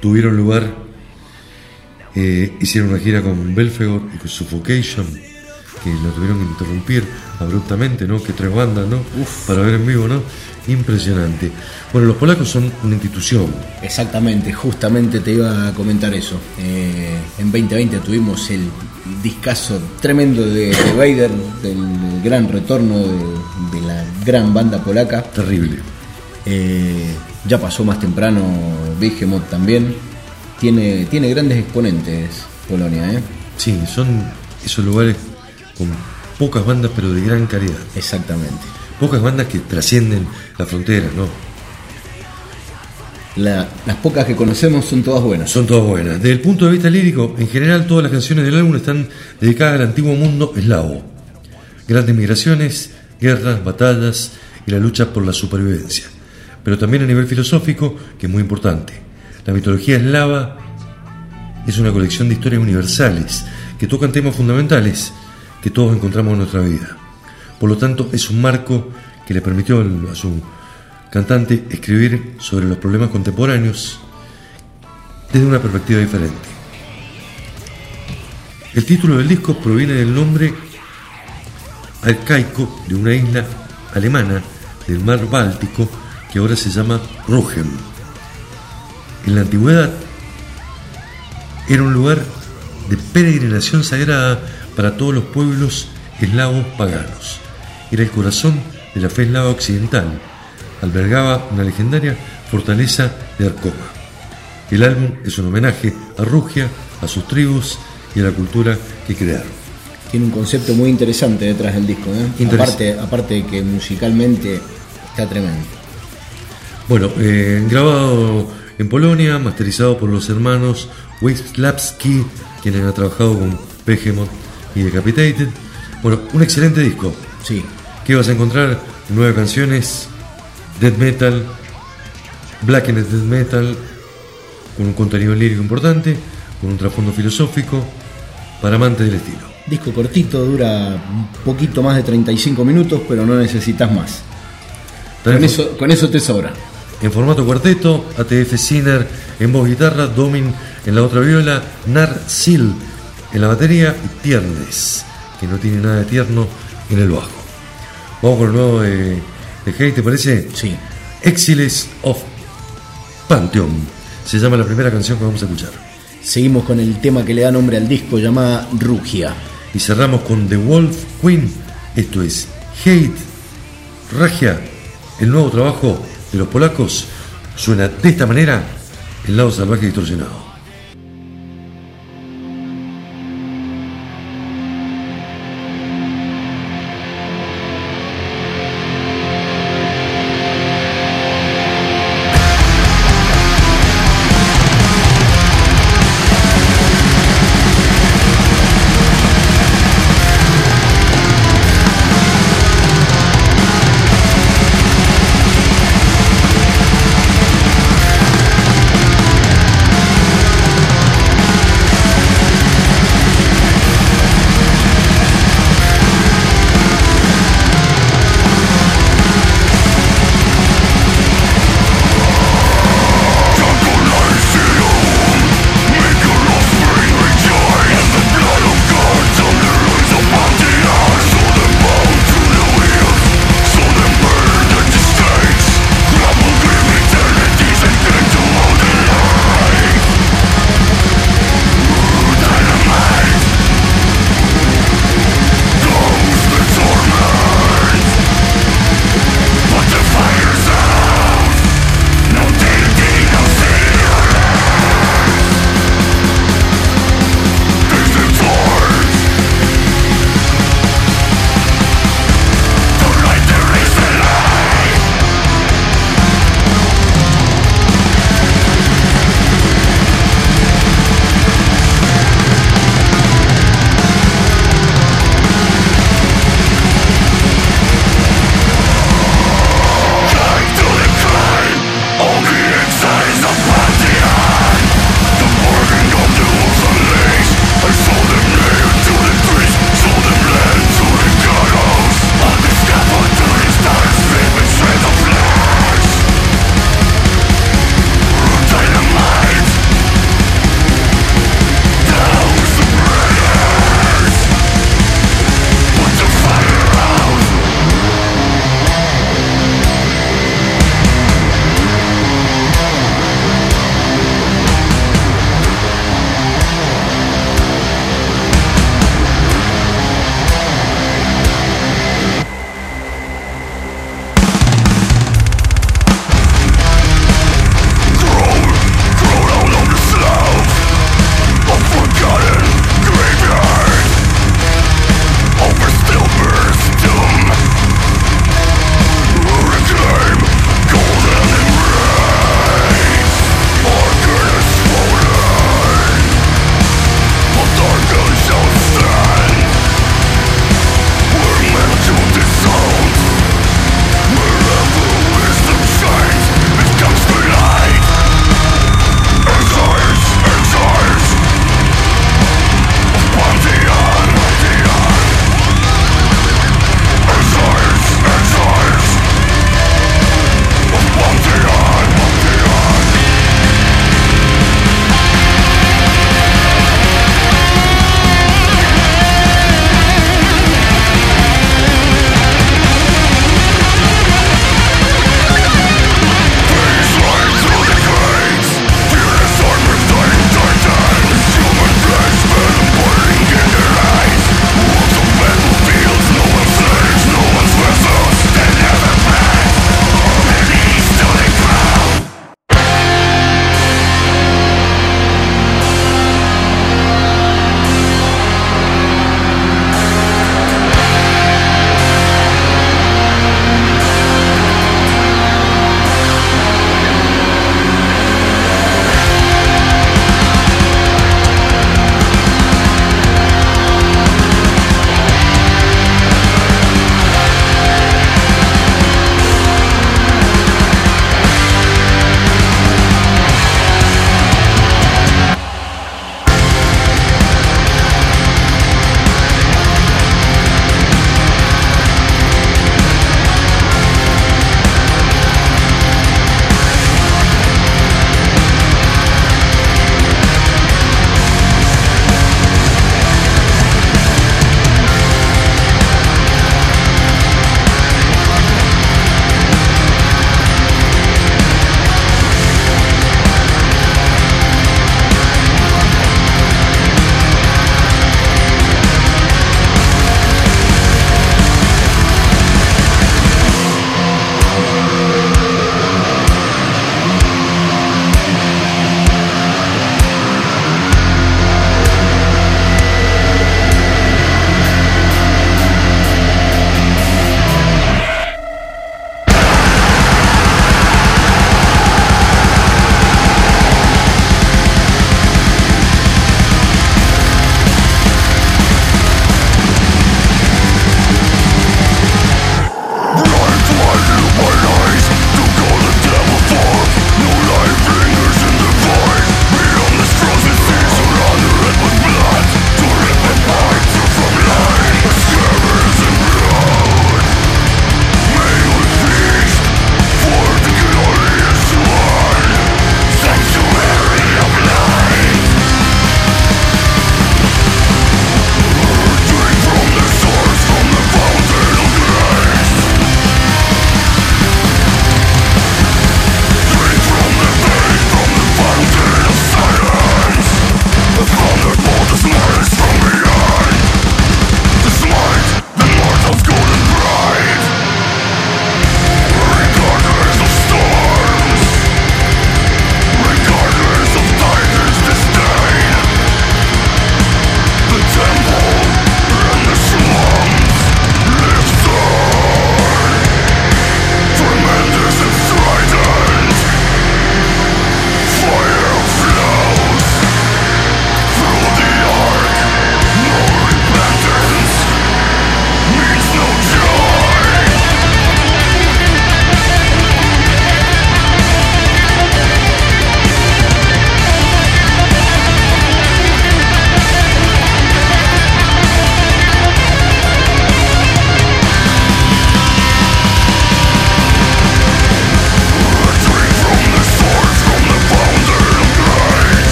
[0.00, 0.68] tuvieron lugar,
[2.14, 5.31] eh, hicieron una gira con Belfegor y con Suffocation,
[5.82, 7.04] que lo tuvieron que interrumpir
[7.38, 8.22] abruptamente, ¿no?
[8.22, 8.98] Que tres bandas, ¿no?
[9.46, 10.22] Para ver en vivo, ¿no?
[10.68, 11.50] Impresionante.
[11.92, 13.46] Bueno, los polacos son una institución.
[13.82, 16.38] Exactamente, justamente te iba a comentar eso.
[16.58, 18.68] Eh, en 2020 tuvimos el
[19.22, 21.30] discazo tremendo de, de Vader,
[21.62, 25.22] del gran retorno de, de la gran banda polaca.
[25.22, 25.78] Terrible.
[26.46, 27.14] Eh,
[27.46, 28.42] ya pasó más temprano
[29.00, 29.94] Behemoth también.
[30.60, 33.22] Tiene, tiene grandes exponentes Polonia, ¿eh?
[33.56, 34.06] Sí, son
[34.64, 35.16] esos lugares
[35.86, 35.96] con
[36.38, 37.76] pocas bandas, pero de gran calidad.
[37.96, 38.62] Exactamente.
[39.00, 40.26] Pocas bandas que trascienden
[40.58, 41.26] la frontera, ¿no?
[43.36, 45.50] La- las pocas que conocemos son todas buenas.
[45.50, 46.14] Son todas buenas.
[46.16, 49.08] Desde el punto de vista lírico, en general todas las canciones del álbum están
[49.40, 51.02] dedicadas al antiguo mundo eslavo.
[51.88, 54.32] Grandes migraciones, guerras, batallas
[54.66, 56.04] y la lucha por la supervivencia.
[56.62, 58.92] Pero también a nivel filosófico, que es muy importante.
[59.46, 60.58] La mitología eslava
[61.66, 63.44] es una colección de historias universales
[63.78, 65.12] que tocan temas fundamentales
[65.62, 66.96] que todos encontramos en nuestra vida.
[67.58, 68.90] Por lo tanto, es un marco
[69.26, 70.42] que le permitió a su
[71.10, 74.00] cantante escribir sobre los problemas contemporáneos
[75.32, 76.52] desde una perspectiva diferente.
[78.74, 80.52] El título del disco proviene del nombre
[82.02, 83.44] arcaico de una isla
[83.94, 84.42] alemana
[84.86, 85.88] del mar Báltico
[86.32, 87.70] que ahora se llama Rügen.
[89.26, 89.90] En la antigüedad
[91.68, 92.18] era un lugar
[92.88, 94.40] de peregrinación sagrada
[94.76, 95.88] para todos los pueblos
[96.20, 97.38] eslavos paganos.
[97.90, 98.58] Era el corazón
[98.94, 100.06] de la fe eslava occidental.
[100.80, 102.16] Albergaba una legendaria
[102.50, 103.92] fortaleza de Arcoma.
[104.70, 106.68] El álbum es un homenaje a Rugia,
[107.00, 107.78] a sus tribus
[108.14, 109.62] y a la cultura que crearon.
[110.10, 112.96] Tiene un concepto muy interesante detrás del disco, ¿eh?
[113.00, 114.60] Aparte de que musicalmente
[115.10, 115.64] está tremendo.
[116.88, 120.88] Bueno, eh, grabado en Polonia, masterizado por los hermanos
[121.20, 122.24] Wisławski,
[122.62, 124.28] quienes han trabajado con Behemoth
[124.74, 125.48] y Decapitated.
[126.02, 127.14] Bueno, un excelente disco.
[127.42, 127.64] Sí,
[128.04, 130.08] que vas a encontrar nueve canciones,
[130.80, 131.44] death metal,
[132.62, 133.76] blackened death metal,
[134.76, 136.16] con un contenido lírico importante,
[136.60, 137.84] con un trasfondo filosófico,
[138.60, 139.52] para amantes del estilo.
[139.66, 144.22] disco cortito, dura un poquito más de 35 minutos, pero no necesitas más.
[145.24, 146.52] Con eso, con eso te sobra.
[147.00, 149.06] En formato cuarteto, ATF Sinner
[149.38, 150.52] en voz guitarra, Domin
[150.86, 152.74] en la otra viola, Nar Sil
[153.32, 155.04] en la batería y Tiernes,
[155.40, 156.46] que no tiene nada de tierno,
[156.90, 157.30] en el bajo.
[158.22, 159.18] Vamos con el nuevo de,
[159.64, 160.48] de Hate, ¿te parece?
[160.54, 160.76] Sí.
[161.22, 162.18] Exiles of
[163.28, 163.70] Pantheon.
[164.24, 165.70] Se llama la primera canción que vamos a escuchar.
[166.22, 169.34] Seguimos con el tema que le da nombre al disco llamada Rugia.
[169.74, 171.50] Y cerramos con The Wolf Queen.
[171.96, 172.48] Esto es
[172.84, 173.32] Hate
[174.18, 174.60] Ragia,
[175.20, 177.06] el nuevo trabajo de los polacos.
[177.56, 178.62] Suena de esta manera
[179.26, 180.51] el lado salvaje distorsionado.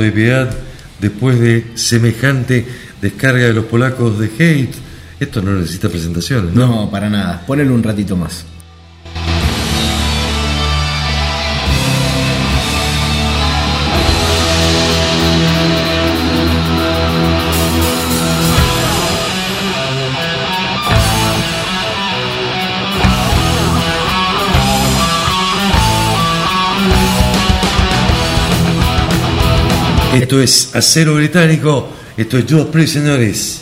[0.00, 0.50] De piedad
[1.00, 2.66] después de semejante
[3.00, 4.74] descarga de los polacos de hate.
[5.18, 6.66] Esto no necesita presentaciones, ¿no?
[6.66, 7.44] No, para nada.
[7.46, 8.44] Ponelo un ratito más.
[30.16, 33.60] Esto es acero británico, esto es Judas Priest, señores.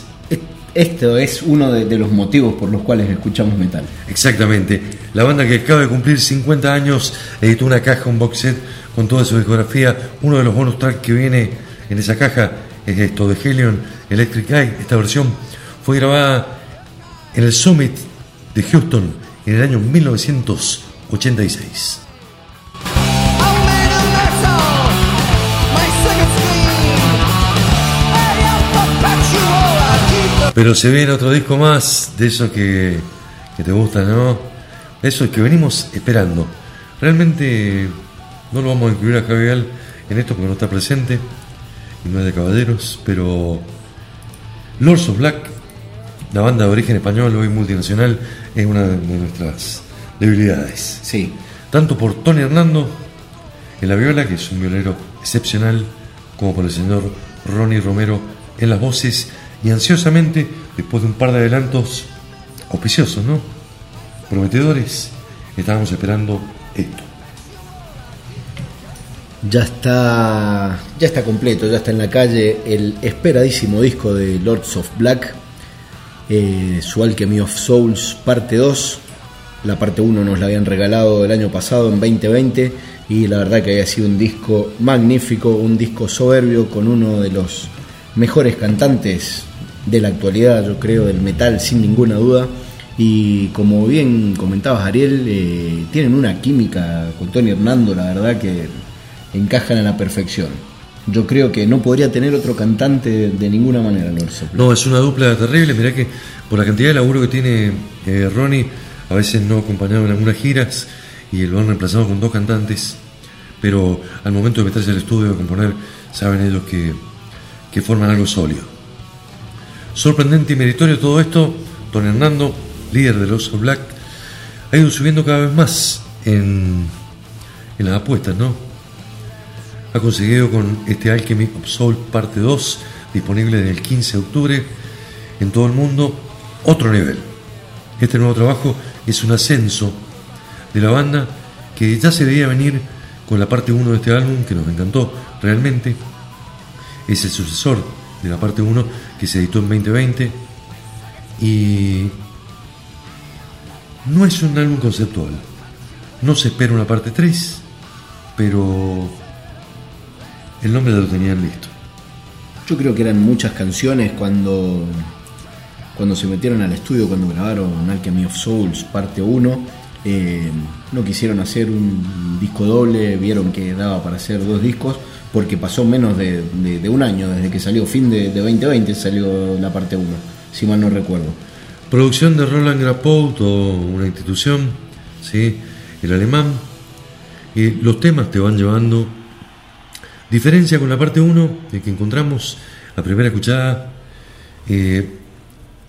[0.73, 3.83] Esto es uno de, de los motivos por los cuales escuchamos metal.
[4.07, 4.81] Exactamente.
[5.13, 8.55] La banda que acaba de cumplir 50 años editó una caja, un box set
[8.95, 10.11] con toda su discografía.
[10.21, 11.49] Uno de los bonus tracks que viene
[11.89, 12.51] en esa caja
[12.85, 14.75] es esto de Helion Electric Eye.
[14.79, 15.27] Esta versión
[15.83, 16.61] fue grabada
[17.33, 17.91] en el Summit
[18.53, 19.13] de Houston
[19.45, 22.04] en el año 1986.
[30.55, 32.97] Pero se viene otro disco más de eso que,
[33.57, 34.39] que te gusta, ¿no?
[35.03, 36.47] Eso que venimos esperando.
[37.01, 37.89] Realmente
[38.53, 39.65] no lo vamos a incluir a Javier
[40.09, 41.19] en esto porque no está presente
[42.05, 43.59] y no es de caballeros, pero
[44.79, 45.35] Lords of Black,
[46.31, 48.17] la banda de origen español, hoy multinacional,
[48.55, 49.81] es una de nuestras
[50.21, 50.99] debilidades.
[51.01, 51.33] Sí.
[51.69, 52.89] Tanto por Tony Hernando
[53.81, 55.85] en la viola, que es un violero excepcional,
[56.39, 57.03] como por el señor
[57.45, 58.21] Ronnie Romero
[58.57, 59.29] en las voces,
[59.63, 62.05] y ansiosamente, después de un par de adelantos
[62.69, 63.39] auspiciosos, ¿no?
[64.29, 65.09] Prometedores,
[65.57, 66.41] estábamos esperando
[66.75, 67.03] esto.
[69.49, 74.75] Ya está, ya está completo, ya está en la calle el esperadísimo disco de Lords
[74.77, 75.35] of Black,
[76.29, 78.99] eh, su Alchemy of Souls parte 2.
[79.65, 82.71] La parte 1 nos la habían regalado el año pasado, en 2020,
[83.09, 87.31] y la verdad que había sido un disco magnífico, un disco soberbio con uno de
[87.31, 87.67] los
[88.15, 89.43] mejores cantantes
[89.85, 92.47] de la actualidad, yo creo, del metal, sin ninguna duda.
[92.97, 98.67] Y como bien comentabas, Ariel, eh, tienen una química con Tony Hernando, la verdad que
[99.33, 100.47] encajan a la perfección.
[101.07, 104.53] Yo creo que no podría tener otro cantante de, ninguna manera, Black.
[104.53, 105.73] No, es una dupla terrible.
[105.75, 106.07] Mirá que
[106.49, 107.71] por la cantidad de laburo que tiene
[108.07, 108.65] eh, Ronnie,
[109.09, 110.87] a veces no acompañado en algunas giras
[111.31, 112.95] y lo han reemplazado con dos cantantes.
[113.61, 115.73] Pero al momento de meterse al estudio a componer,
[116.11, 116.93] saben ellos que,
[117.75, 118.61] que forman algo sólido.
[119.93, 121.53] Sorprendente y meritorio todo esto,
[121.91, 122.55] Don Hernando,
[122.93, 123.81] líder de los Black,
[124.71, 126.85] ha ido subiendo cada vez más en,
[127.77, 128.55] en las apuestas, ¿no?
[129.93, 132.79] Ha conseguido con este Alchemy of Soul parte 2,
[133.13, 134.63] disponible desde el 15 de octubre
[135.41, 136.17] en todo el mundo,
[136.63, 137.17] otro nivel.
[137.99, 138.73] Este nuevo trabajo
[139.05, 139.91] es un ascenso
[140.73, 141.27] de la banda
[141.77, 142.79] que ya se veía venir
[143.27, 146.14] con la parte 1 de este álbum, que nos encantó realmente.
[147.07, 147.83] Es el sucesor
[148.23, 148.85] de la parte 1
[149.19, 150.31] que se editó en 2020
[151.41, 152.09] y
[154.07, 155.31] no es un álbum conceptual.
[156.21, 157.57] No se espera una parte 3,
[158.37, 159.09] pero
[160.61, 161.67] el nombre lo tenían listo.
[162.67, 164.85] Yo creo que eran muchas canciones cuando,
[165.95, 169.84] cuando se metieron al estudio, cuando grabaron Alchemy of Souls parte 1.
[170.05, 170.51] Eh,
[170.91, 174.97] no quisieron hacer un disco doble, vieron que daba para hacer dos discos,
[175.33, 176.43] porque pasó menos de,
[176.87, 180.05] un año desde que salió, fin de, de 2020 salió la parte 1,
[180.53, 181.33] si mal no recuerdo.
[181.89, 184.69] Producción de Roland Grapout o una institución,
[185.21, 185.57] ¿sí?
[186.05, 186.53] el alemán.
[187.53, 189.07] Y los temas te van llevando.
[190.29, 192.57] Diferencia con la parte 1, de que encontramos
[192.95, 193.91] a primera escuchada
[194.67, 195.07] eh,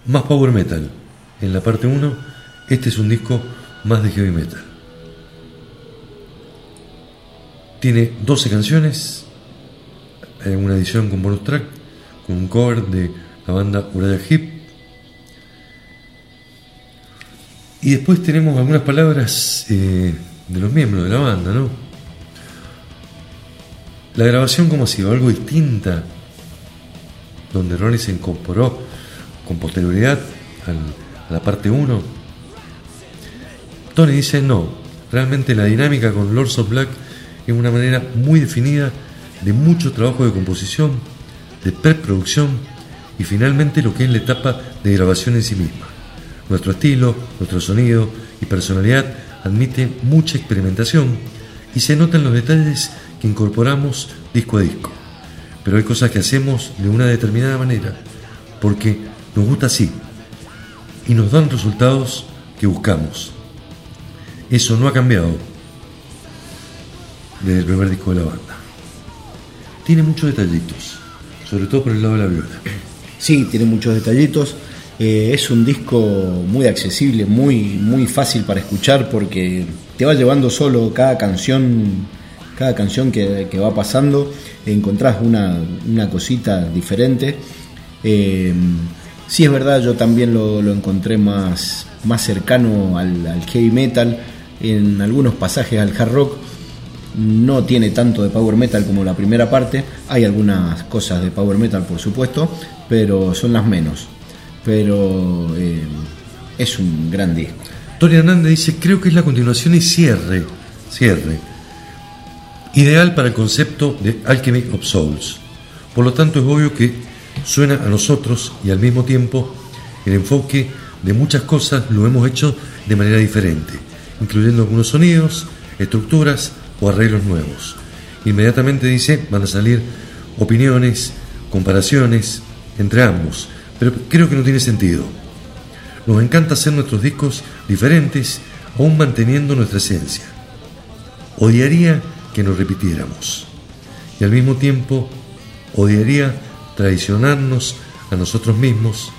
[0.06, 0.90] más power metal.
[1.40, 2.12] En la parte 1,
[2.68, 3.40] este es un disco
[3.86, 4.62] más de heavy metal.
[7.80, 9.24] Tiene 12 canciones,
[10.44, 11.64] hay una edición con bonus track,
[12.26, 13.10] con un cover de
[13.46, 14.56] la banda Uriah Heep.
[17.82, 20.14] Y después tenemos algunas palabras eh,
[20.48, 21.70] de los miembros de la banda, ¿no?
[24.16, 26.02] La grabación como ha sido algo distinta,
[27.52, 28.82] donde Ronnie se incorporó
[29.46, 30.18] con posterioridad
[31.28, 32.15] a la parte 1.
[33.97, 34.68] Tony dice no,
[35.10, 36.89] realmente la dinámica con Lords of Black
[37.47, 38.93] es una manera muy definida
[39.40, 41.01] de mucho trabajo de composición,
[41.64, 42.59] de preproducción
[43.18, 45.86] y finalmente lo que es la etapa de grabación en sí misma.
[46.51, 48.10] Nuestro estilo, nuestro sonido
[48.43, 49.06] y personalidad
[49.43, 51.16] admiten mucha experimentación
[51.74, 54.90] y se notan los detalles que incorporamos disco a disco.
[55.64, 57.97] Pero hay cosas que hacemos de una determinada manera
[58.60, 59.01] porque
[59.35, 59.90] nos gusta así
[61.09, 62.27] y nos dan resultados
[62.60, 63.35] que buscamos.
[64.51, 65.28] Eso no ha cambiado
[67.40, 68.56] desde el primer disco de la banda.
[69.85, 70.98] tiene muchos detallitos,
[71.48, 72.60] sobre todo por el lado de la viola.
[73.18, 74.55] Sí, tiene muchos detallitos.
[74.98, 79.64] Eh, es un disco muy accesible, muy, muy fácil para escuchar porque
[79.97, 82.06] te va llevando solo cada canción,
[82.59, 84.32] cada canción que, que va pasando,
[84.64, 85.59] encontrás una,
[85.89, 87.36] una cosita diferente.
[88.02, 88.55] Eh,
[89.28, 94.18] sí es verdad, yo también lo, lo encontré más, más cercano al, al heavy metal,
[94.60, 96.36] en algunos pasajes al hard rock.
[97.16, 99.84] No tiene tanto de power metal como la primera parte.
[100.08, 102.50] Hay algunas cosas de power metal, por supuesto,
[102.88, 104.06] pero son las menos.
[104.64, 105.82] Pero eh,
[106.58, 107.54] es un gran disco.
[107.98, 110.44] Tony Hernández dice, creo que es la continuación y cierre,
[110.90, 111.38] cierre,
[112.74, 115.38] ideal para el concepto de Alchemy of Souls.
[115.94, 116.92] Por lo tanto, es obvio que
[117.44, 119.54] suena a nosotros y al mismo tiempo
[120.04, 120.68] el enfoque
[121.02, 122.54] de muchas cosas lo hemos hecho
[122.86, 123.72] de manera diferente,
[124.20, 125.47] incluyendo algunos sonidos,
[125.78, 127.76] estructuras o arreglos nuevos.
[128.24, 129.82] Inmediatamente dice, van a salir
[130.38, 131.12] opiniones,
[131.51, 132.43] comparaciones
[132.78, 133.48] entre ambos,
[133.78, 135.05] pero creo que no tiene sentido.
[136.06, 138.40] Nos encanta hacer nuestros discos diferentes,
[138.78, 140.24] aún manteniendo nuestra esencia.
[141.38, 142.02] Odiaría
[142.34, 143.47] que nos repitiéramos.
[144.20, 145.09] Y al mismo tiempo,
[145.74, 146.34] odiaría
[146.76, 147.76] traicionarnos
[148.10, 149.10] a nosotros mismos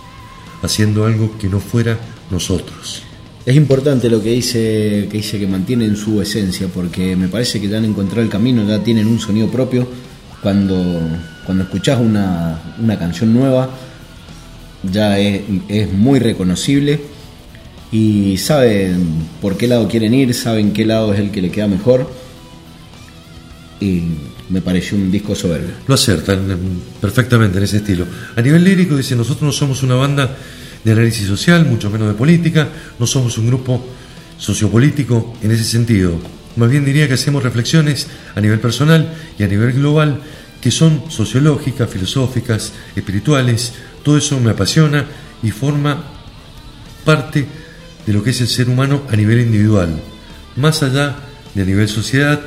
[0.61, 1.99] haciendo algo que no fuera
[2.31, 3.03] nosotros.
[3.47, 7.69] Es importante lo que dice, que dice que mantienen su esencia, porque me parece que
[7.69, 9.87] ya han encontrado el camino, ya tienen un sonido propio.
[10.43, 10.75] Cuando,
[11.45, 13.69] cuando escuchás una, una canción nueva,
[14.83, 16.99] ya es, es muy reconocible
[17.89, 21.69] y saben por qué lado quieren ir, saben qué lado es el que le queda
[21.69, 22.11] mejor.
[23.79, 24.01] Y
[24.49, 25.73] me pareció un disco soberbio.
[25.87, 26.59] Lo acertan
[26.99, 28.05] perfectamente en ese estilo.
[28.35, 30.35] A nivel lírico dice, nosotros no somos una banda
[30.87, 33.85] de análisis social, mucho menos de política, no somos un grupo
[34.37, 36.17] sociopolítico en ese sentido.
[36.55, 40.21] Más bien diría que hacemos reflexiones a nivel personal y a nivel global
[40.61, 43.73] que son sociológicas, filosóficas, espirituales.
[44.01, 45.05] Todo eso me apasiona
[45.43, 46.05] y forma
[47.03, 47.45] parte
[48.05, 49.99] de lo que es el ser humano a nivel individual,
[50.55, 51.17] más allá
[51.53, 52.39] de a nivel sociedad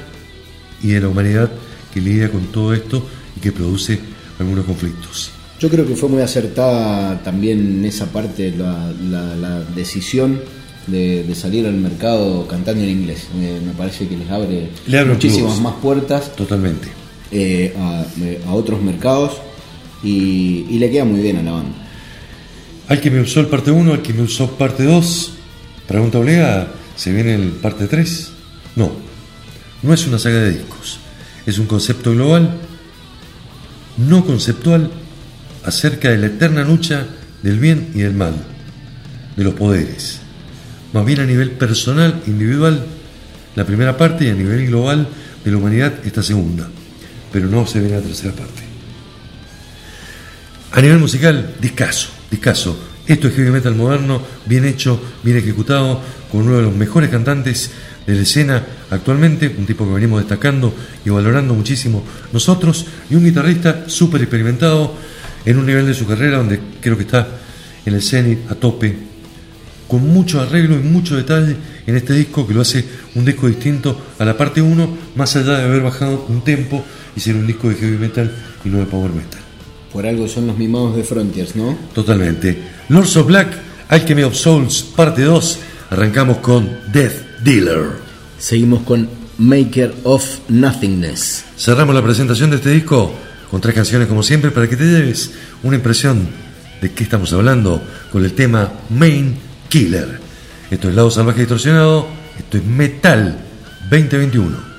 [0.82, 1.50] y de la humanidad
[1.92, 3.06] que lidia con todo esto
[3.36, 4.00] y que produce
[4.38, 5.39] algunos conflictos.
[5.60, 10.40] Yo creo que fue muy acertada también esa parte la, la- la decisión
[10.86, 13.28] de, de salir al mercado cantando en inglés.
[13.38, 16.88] Me, me parece que les abre, Le abre un muchísimas más puertas Totalmente.
[17.30, 18.04] eh, a,
[18.48, 19.34] a otros mercados
[20.02, 21.76] y, y le queda muy bien a la banda.
[22.88, 25.32] Al que me usó el parte 1, al que me usó parte 2.
[25.86, 28.30] Pregunta obligada, ¿se viene el parte 3?
[28.76, 28.90] No,
[29.82, 30.98] no es una saga de discos.
[31.46, 32.56] Es un concepto global,
[33.98, 34.90] no conceptual,
[35.64, 37.06] acerca de la eterna lucha
[37.42, 38.34] del bien y del mal,
[39.36, 40.20] de los poderes.
[40.92, 42.84] Más bien a nivel personal, individual,
[43.56, 45.08] la primera parte y a nivel global
[45.44, 46.68] de la humanidad esta segunda.
[47.32, 48.62] Pero no se viene la tercera parte.
[50.72, 52.78] A nivel musical, discaso, discaso.
[53.06, 56.00] Esto es heavy metal moderno, bien hecho, bien ejecutado,
[56.30, 57.70] con uno de los mejores cantantes
[58.06, 60.72] de la escena actualmente, un tipo que venimos destacando
[61.04, 64.94] y valorando muchísimo nosotros, y un guitarrista súper experimentado
[65.44, 67.28] en un nivel de su carrera donde creo que está
[67.84, 68.94] en el cenit a tope,
[69.88, 71.56] con mucho arreglo y mucho detalle
[71.86, 72.84] en este disco que lo hace
[73.16, 76.84] un disco distinto a la parte 1, más allá de haber bajado un tempo
[77.16, 78.30] y ser un disco de heavy metal
[78.64, 79.40] y no de power metal.
[79.92, 81.76] Por algo son los mimados de Frontiers, ¿no?
[81.92, 82.56] Totalmente.
[82.88, 83.48] Lords of Black,
[83.88, 85.58] Alchemy of Souls, parte 2.
[85.90, 87.88] Arrancamos con Death Dealer.
[88.38, 89.08] Seguimos con
[89.38, 91.44] Maker of Nothingness.
[91.56, 93.12] Cerramos la presentación de este disco
[93.51, 95.32] con tres canciones como siempre para que te lleves
[95.62, 96.28] una impresión
[96.81, 97.82] de qué estamos hablando
[98.12, 99.36] con el tema Main
[99.68, 100.20] Killer.
[100.70, 102.06] Esto es Lado Salvaje Distorsionado,
[102.39, 103.36] esto es Metal
[103.90, 104.69] 2021.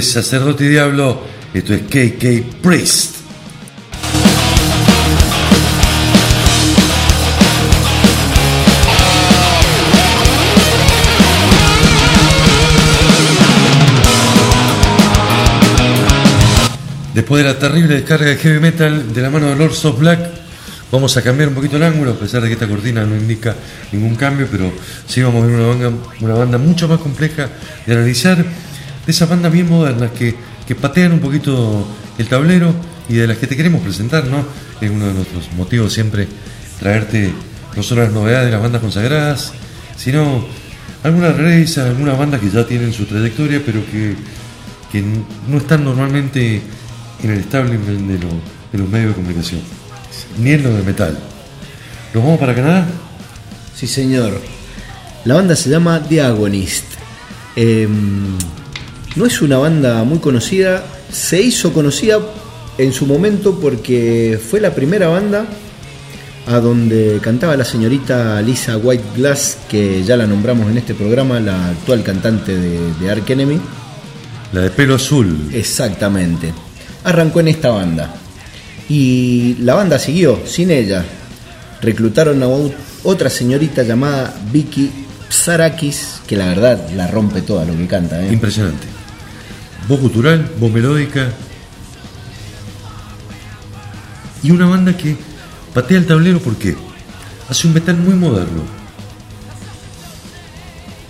[0.00, 1.20] Señores, sacerdote y diablo,
[1.52, 3.16] esto es KK Priest.
[17.14, 20.20] Después de la terrible descarga de heavy metal de la mano de Lords of Black,
[20.92, 23.56] vamos a cambiar un poquito el ángulo, a pesar de que esta cortina no indica
[23.90, 24.72] ningún cambio, pero
[25.08, 27.48] sí vamos a ver una banda, una banda mucho más compleja
[27.84, 28.44] de analizar,
[29.08, 30.34] de esas bandas bien modernas que,
[30.66, 32.74] que patean un poquito el tablero
[33.08, 34.44] y de las que te queremos presentar, ¿no?
[34.82, 36.28] Es uno de nuestros motivos siempre
[36.78, 37.32] traerte
[37.74, 39.52] no solo las novedades de las bandas consagradas,
[39.96, 40.44] sino
[41.02, 44.14] algunas redes, algunas bandas que ya tienen su trayectoria, pero que,
[44.92, 45.02] que
[45.48, 46.60] no están normalmente
[47.22, 48.40] en el establishment de, lo-
[48.72, 49.60] de los medios de comunicación,
[50.38, 51.18] ni en lo de metal.
[52.12, 52.86] ¿Nos vamos para Canadá?
[53.74, 54.38] Sí, señor.
[55.24, 56.84] La banda se llama The Agonist.
[57.56, 57.88] Eh,
[59.16, 60.84] no es una banda muy conocida.
[61.10, 62.20] Se hizo conocida
[62.76, 65.46] en su momento porque fue la primera banda
[66.46, 71.40] a donde cantaba la señorita Lisa White Glass, que ya la nombramos en este programa,
[71.40, 73.60] la actual cantante de, de Ark Enemy.
[74.52, 75.50] La de pelo azul.
[75.52, 76.54] Exactamente.
[77.04, 78.14] Arrancó en esta banda.
[78.88, 81.04] Y la banda siguió sin ella.
[81.82, 82.48] Reclutaron a
[83.04, 84.90] otra señorita llamada Vicky
[85.28, 88.24] Psarakis, que la verdad la rompe toda lo que canta.
[88.24, 88.32] ¿eh?
[88.32, 88.97] Impresionante.
[89.88, 91.30] Voz gutural, voz melódica.
[94.42, 95.16] Y una banda que
[95.72, 96.76] patea el tablero porque
[97.48, 98.62] hace un metal muy moderno.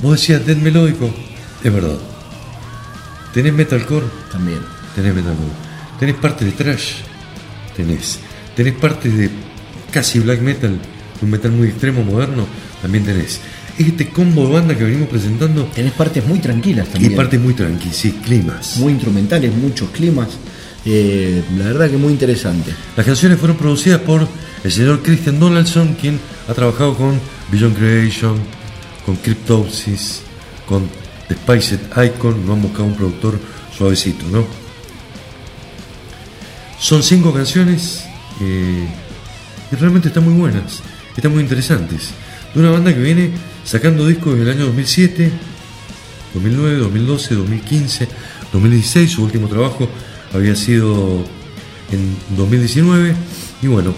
[0.00, 1.12] Vos decías death melódico,
[1.62, 1.98] es verdad.
[3.34, 4.60] Tenés metalcore, También.
[4.94, 5.68] tenés metalcore.
[5.98, 7.00] Tenés parte de trash,
[7.76, 8.20] tenés.
[8.54, 9.30] Tenés parte de
[9.90, 10.78] casi black metal,
[11.20, 12.46] un metal muy extremo, moderno,
[12.80, 13.40] también tenés.
[13.78, 17.14] Este combo de banda que venimos presentando Tenés partes muy tranquilas y también.
[17.16, 18.76] parte muy tranqui, sí, climas.
[18.78, 20.28] muy instrumentales, muchos climas.
[20.84, 22.72] Eh, la verdad que muy interesante.
[22.96, 24.26] Las canciones fueron producidas por
[24.64, 26.18] el señor Christian Donaldson, quien
[26.48, 27.20] ha trabajado con
[27.52, 28.38] Beyond Creation,
[29.06, 30.22] con Cryptopsis,
[30.66, 30.88] con
[31.28, 33.38] The Spiced Icon, no han buscado un productor
[33.76, 34.44] suavecito, ¿no?
[36.80, 38.04] Son cinco canciones
[38.40, 38.86] eh,
[39.70, 40.80] y realmente están muy buenas,
[41.16, 42.10] están muy interesantes.
[42.54, 43.30] De una banda que viene
[43.64, 45.30] sacando discos desde el año 2007,
[46.34, 48.08] 2009, 2012, 2015,
[48.52, 49.88] 2016, su último trabajo
[50.32, 51.24] había sido
[51.92, 53.14] en 2019
[53.62, 53.94] y bueno,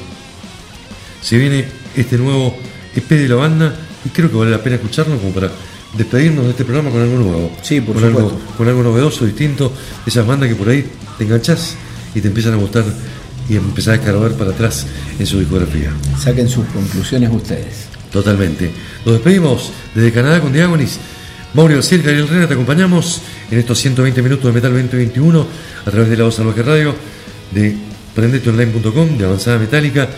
[1.21, 1.67] se viene
[1.97, 2.57] este nuevo
[2.95, 3.75] EP de la banda
[4.05, 5.51] y creo que vale la pena escucharlo como para
[5.97, 7.53] despedirnos de este programa con algo nuevo.
[7.63, 8.57] Sí, por con algo, supuesto.
[8.57, 9.73] con algo novedoso, distinto,
[10.07, 10.85] esas bandas que por ahí
[11.19, 11.77] te enganchas
[12.15, 12.85] y te empiezan a gustar
[13.49, 14.87] y empezás a escarbar para atrás
[15.19, 15.93] en su discografía.
[16.19, 17.90] Saquen sus conclusiones ustedes.
[18.12, 18.70] Totalmente.
[19.05, 20.99] Nos despedimos desde Canadá con Diagonis.
[21.55, 25.47] Mauro García y Gabriel Herrera te acompañamos en estos 120 minutos de Metal 2021
[25.85, 26.95] a través de la voz salvaje radio,
[27.51, 27.77] de
[28.15, 30.09] prendeteonline.com, de Avanzada Metálica.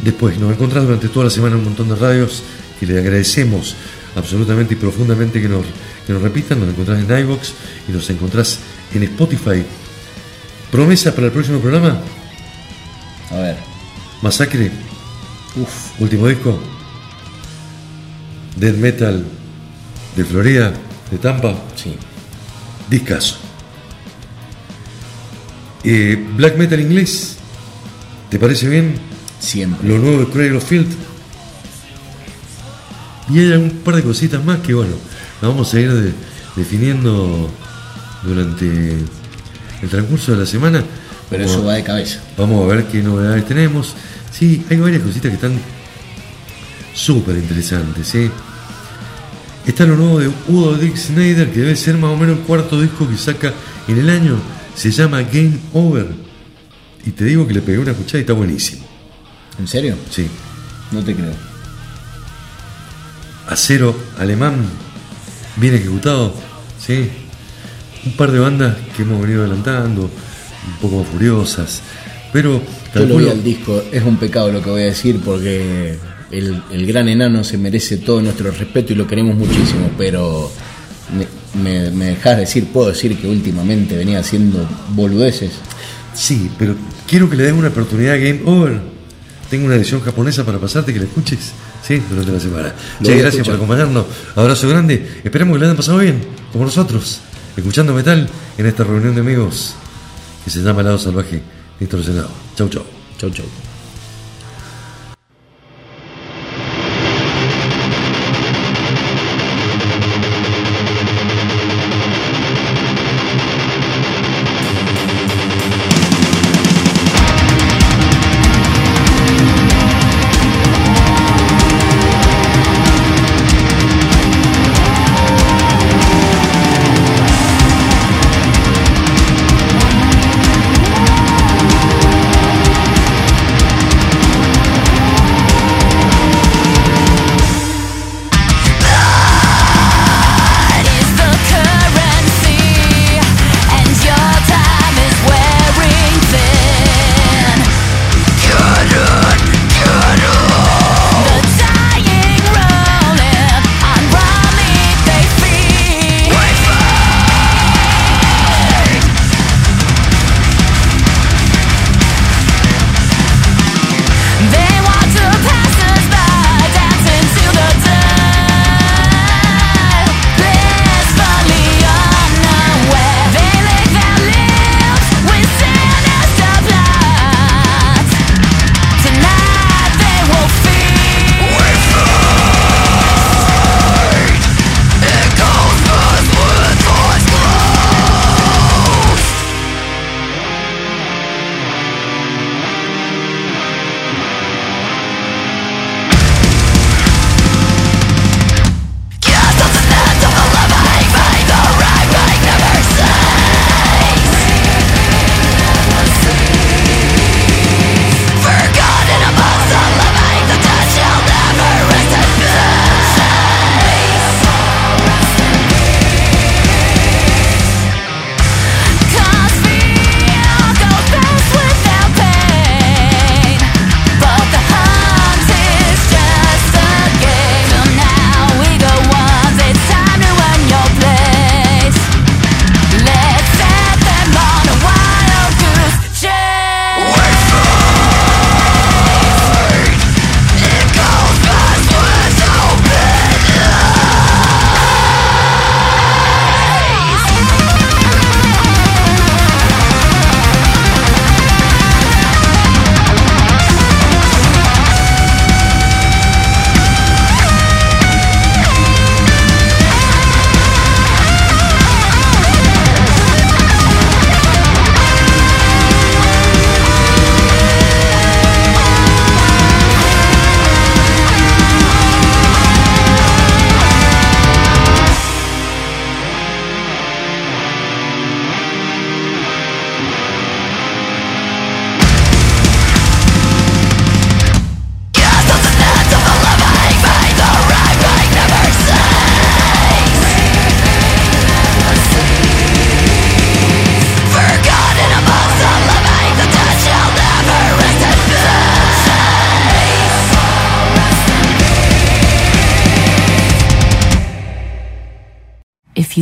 [0.00, 2.42] Después nos encontrás durante toda la semana en un montón de radios
[2.80, 3.76] y le agradecemos
[4.16, 5.66] absolutamente y profundamente que nos,
[6.06, 6.58] que nos repitan.
[6.60, 7.52] Nos encontrás en iVox
[7.88, 8.58] y nos encontrás
[8.94, 9.64] en Spotify.
[10.70, 12.00] Promesa para el próximo programa,
[13.30, 13.56] A ver.
[14.22, 14.70] Masacre,
[15.56, 16.00] Uf.
[16.00, 16.58] Último disco.
[18.56, 19.24] Death Metal
[20.16, 20.72] de Florida,
[21.10, 21.54] de Tampa.
[21.76, 21.94] Sí.
[22.90, 23.36] Discaso.
[25.84, 27.36] Eh, Black Metal inglés.
[28.28, 28.94] ¿Te parece bien?
[29.40, 29.88] Siempre.
[29.88, 30.88] Lo nuevo de Cradle of Field.
[33.30, 34.92] Y hay un par de cositas más que, bueno,
[35.40, 36.12] las vamos a ir de-
[36.56, 37.48] definiendo
[38.24, 38.66] durante
[39.82, 40.84] el transcurso de la semana.
[41.30, 42.20] Pero eso va de cabeza.
[42.36, 43.94] Vamos a ver qué novedades tenemos.
[44.32, 45.52] Sí, hay varias cositas que están
[46.94, 48.30] súper interesantes, ¿sí?
[49.66, 52.80] Está lo nuevo de Udo Dick Snyder, que debe ser más o menos el cuarto
[52.80, 53.52] disco que saca
[53.88, 54.36] en el año.
[54.74, 56.08] Se llama Game Over.
[57.04, 58.84] Y te digo que le pegué una escuchada y está buenísimo.
[59.58, 59.96] ¿En serio?
[60.10, 60.26] Sí.
[60.90, 61.32] No te creo.
[63.46, 64.64] Acero alemán,
[65.56, 66.34] bien ejecutado,
[66.78, 67.08] ¿sí?
[68.06, 71.82] Un par de bandas que hemos venido adelantando, un poco furiosas.
[72.32, 72.62] Pero
[72.94, 75.98] Yo lo vi al disco, es un pecado lo que voy a decir porque
[76.30, 80.50] el, el gran enano se merece todo nuestro respeto y lo queremos muchísimo, pero
[81.16, 81.26] me,
[81.62, 85.52] me, me dejás decir, puedo decir que últimamente venía haciendo boludeces.
[86.14, 86.74] Sí, pero
[87.06, 88.80] quiero que le den una oportunidad a Game Over.
[89.48, 91.52] Tengo una edición japonesa para pasarte, que la escuches,
[91.86, 92.74] sí, durante la semana.
[93.02, 94.06] Che, gracias por acompañarnos.
[94.36, 95.20] Abrazo grande.
[95.24, 96.20] Esperemos que le hayan pasado bien,
[96.52, 97.20] como nosotros,
[97.56, 98.28] escuchando metal
[98.58, 99.74] en esta reunión de amigos
[100.44, 101.42] que se llama Lado Salvaje
[101.80, 102.30] Distorsionado.
[102.54, 102.84] Chau, chau.
[103.18, 103.69] Chau, chau.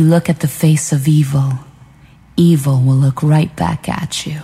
[0.09, 1.53] look at the face of evil,
[2.35, 4.41] evil will look right back at you.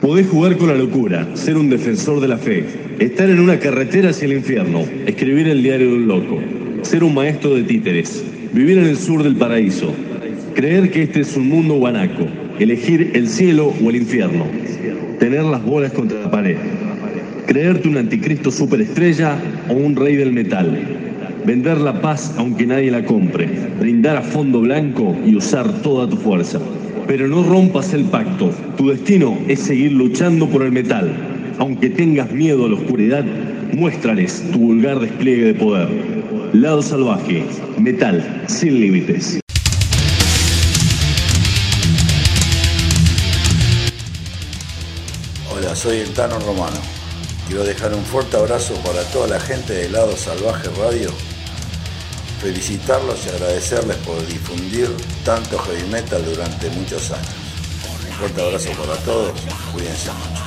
[0.00, 2.64] Podés jugar con la locura, ser un defensor de la fe,
[2.98, 6.40] estar en una carretera hacia el infierno, escribir el diario de un loco,
[6.82, 9.94] ser un maestro de títeres, vivir en el sur del paraíso,
[10.56, 12.26] creer que este es un mundo guanaco,
[12.60, 14.44] elegir el cielo o el infierno,
[15.18, 16.56] tener las bolas contra la pared,
[17.46, 19.36] creerte un anticristo superestrella
[19.70, 20.78] o un rey del metal,
[21.46, 26.16] vender la paz aunque nadie la compre, brindar a fondo blanco y usar toda tu
[26.16, 26.60] fuerza.
[27.06, 28.50] Pero no rompas el pacto.
[28.76, 31.10] Tu destino es seguir luchando por el metal.
[31.58, 33.24] Aunque tengas miedo a la oscuridad,
[33.74, 35.88] muéstrales tu vulgar despliegue de poder.
[36.52, 37.42] Lado salvaje,
[37.78, 39.39] metal, sin límites.
[45.80, 46.76] soy el Tano Romano.
[47.46, 51.10] Quiero dejar un fuerte abrazo para toda la gente de Lado Salvaje Radio.
[52.42, 54.94] Felicitarlos y agradecerles por difundir
[55.24, 57.28] tanto heavy metal durante muchos años.
[58.10, 59.32] Un fuerte abrazo para todos.
[59.72, 60.40] Cuídense mucho.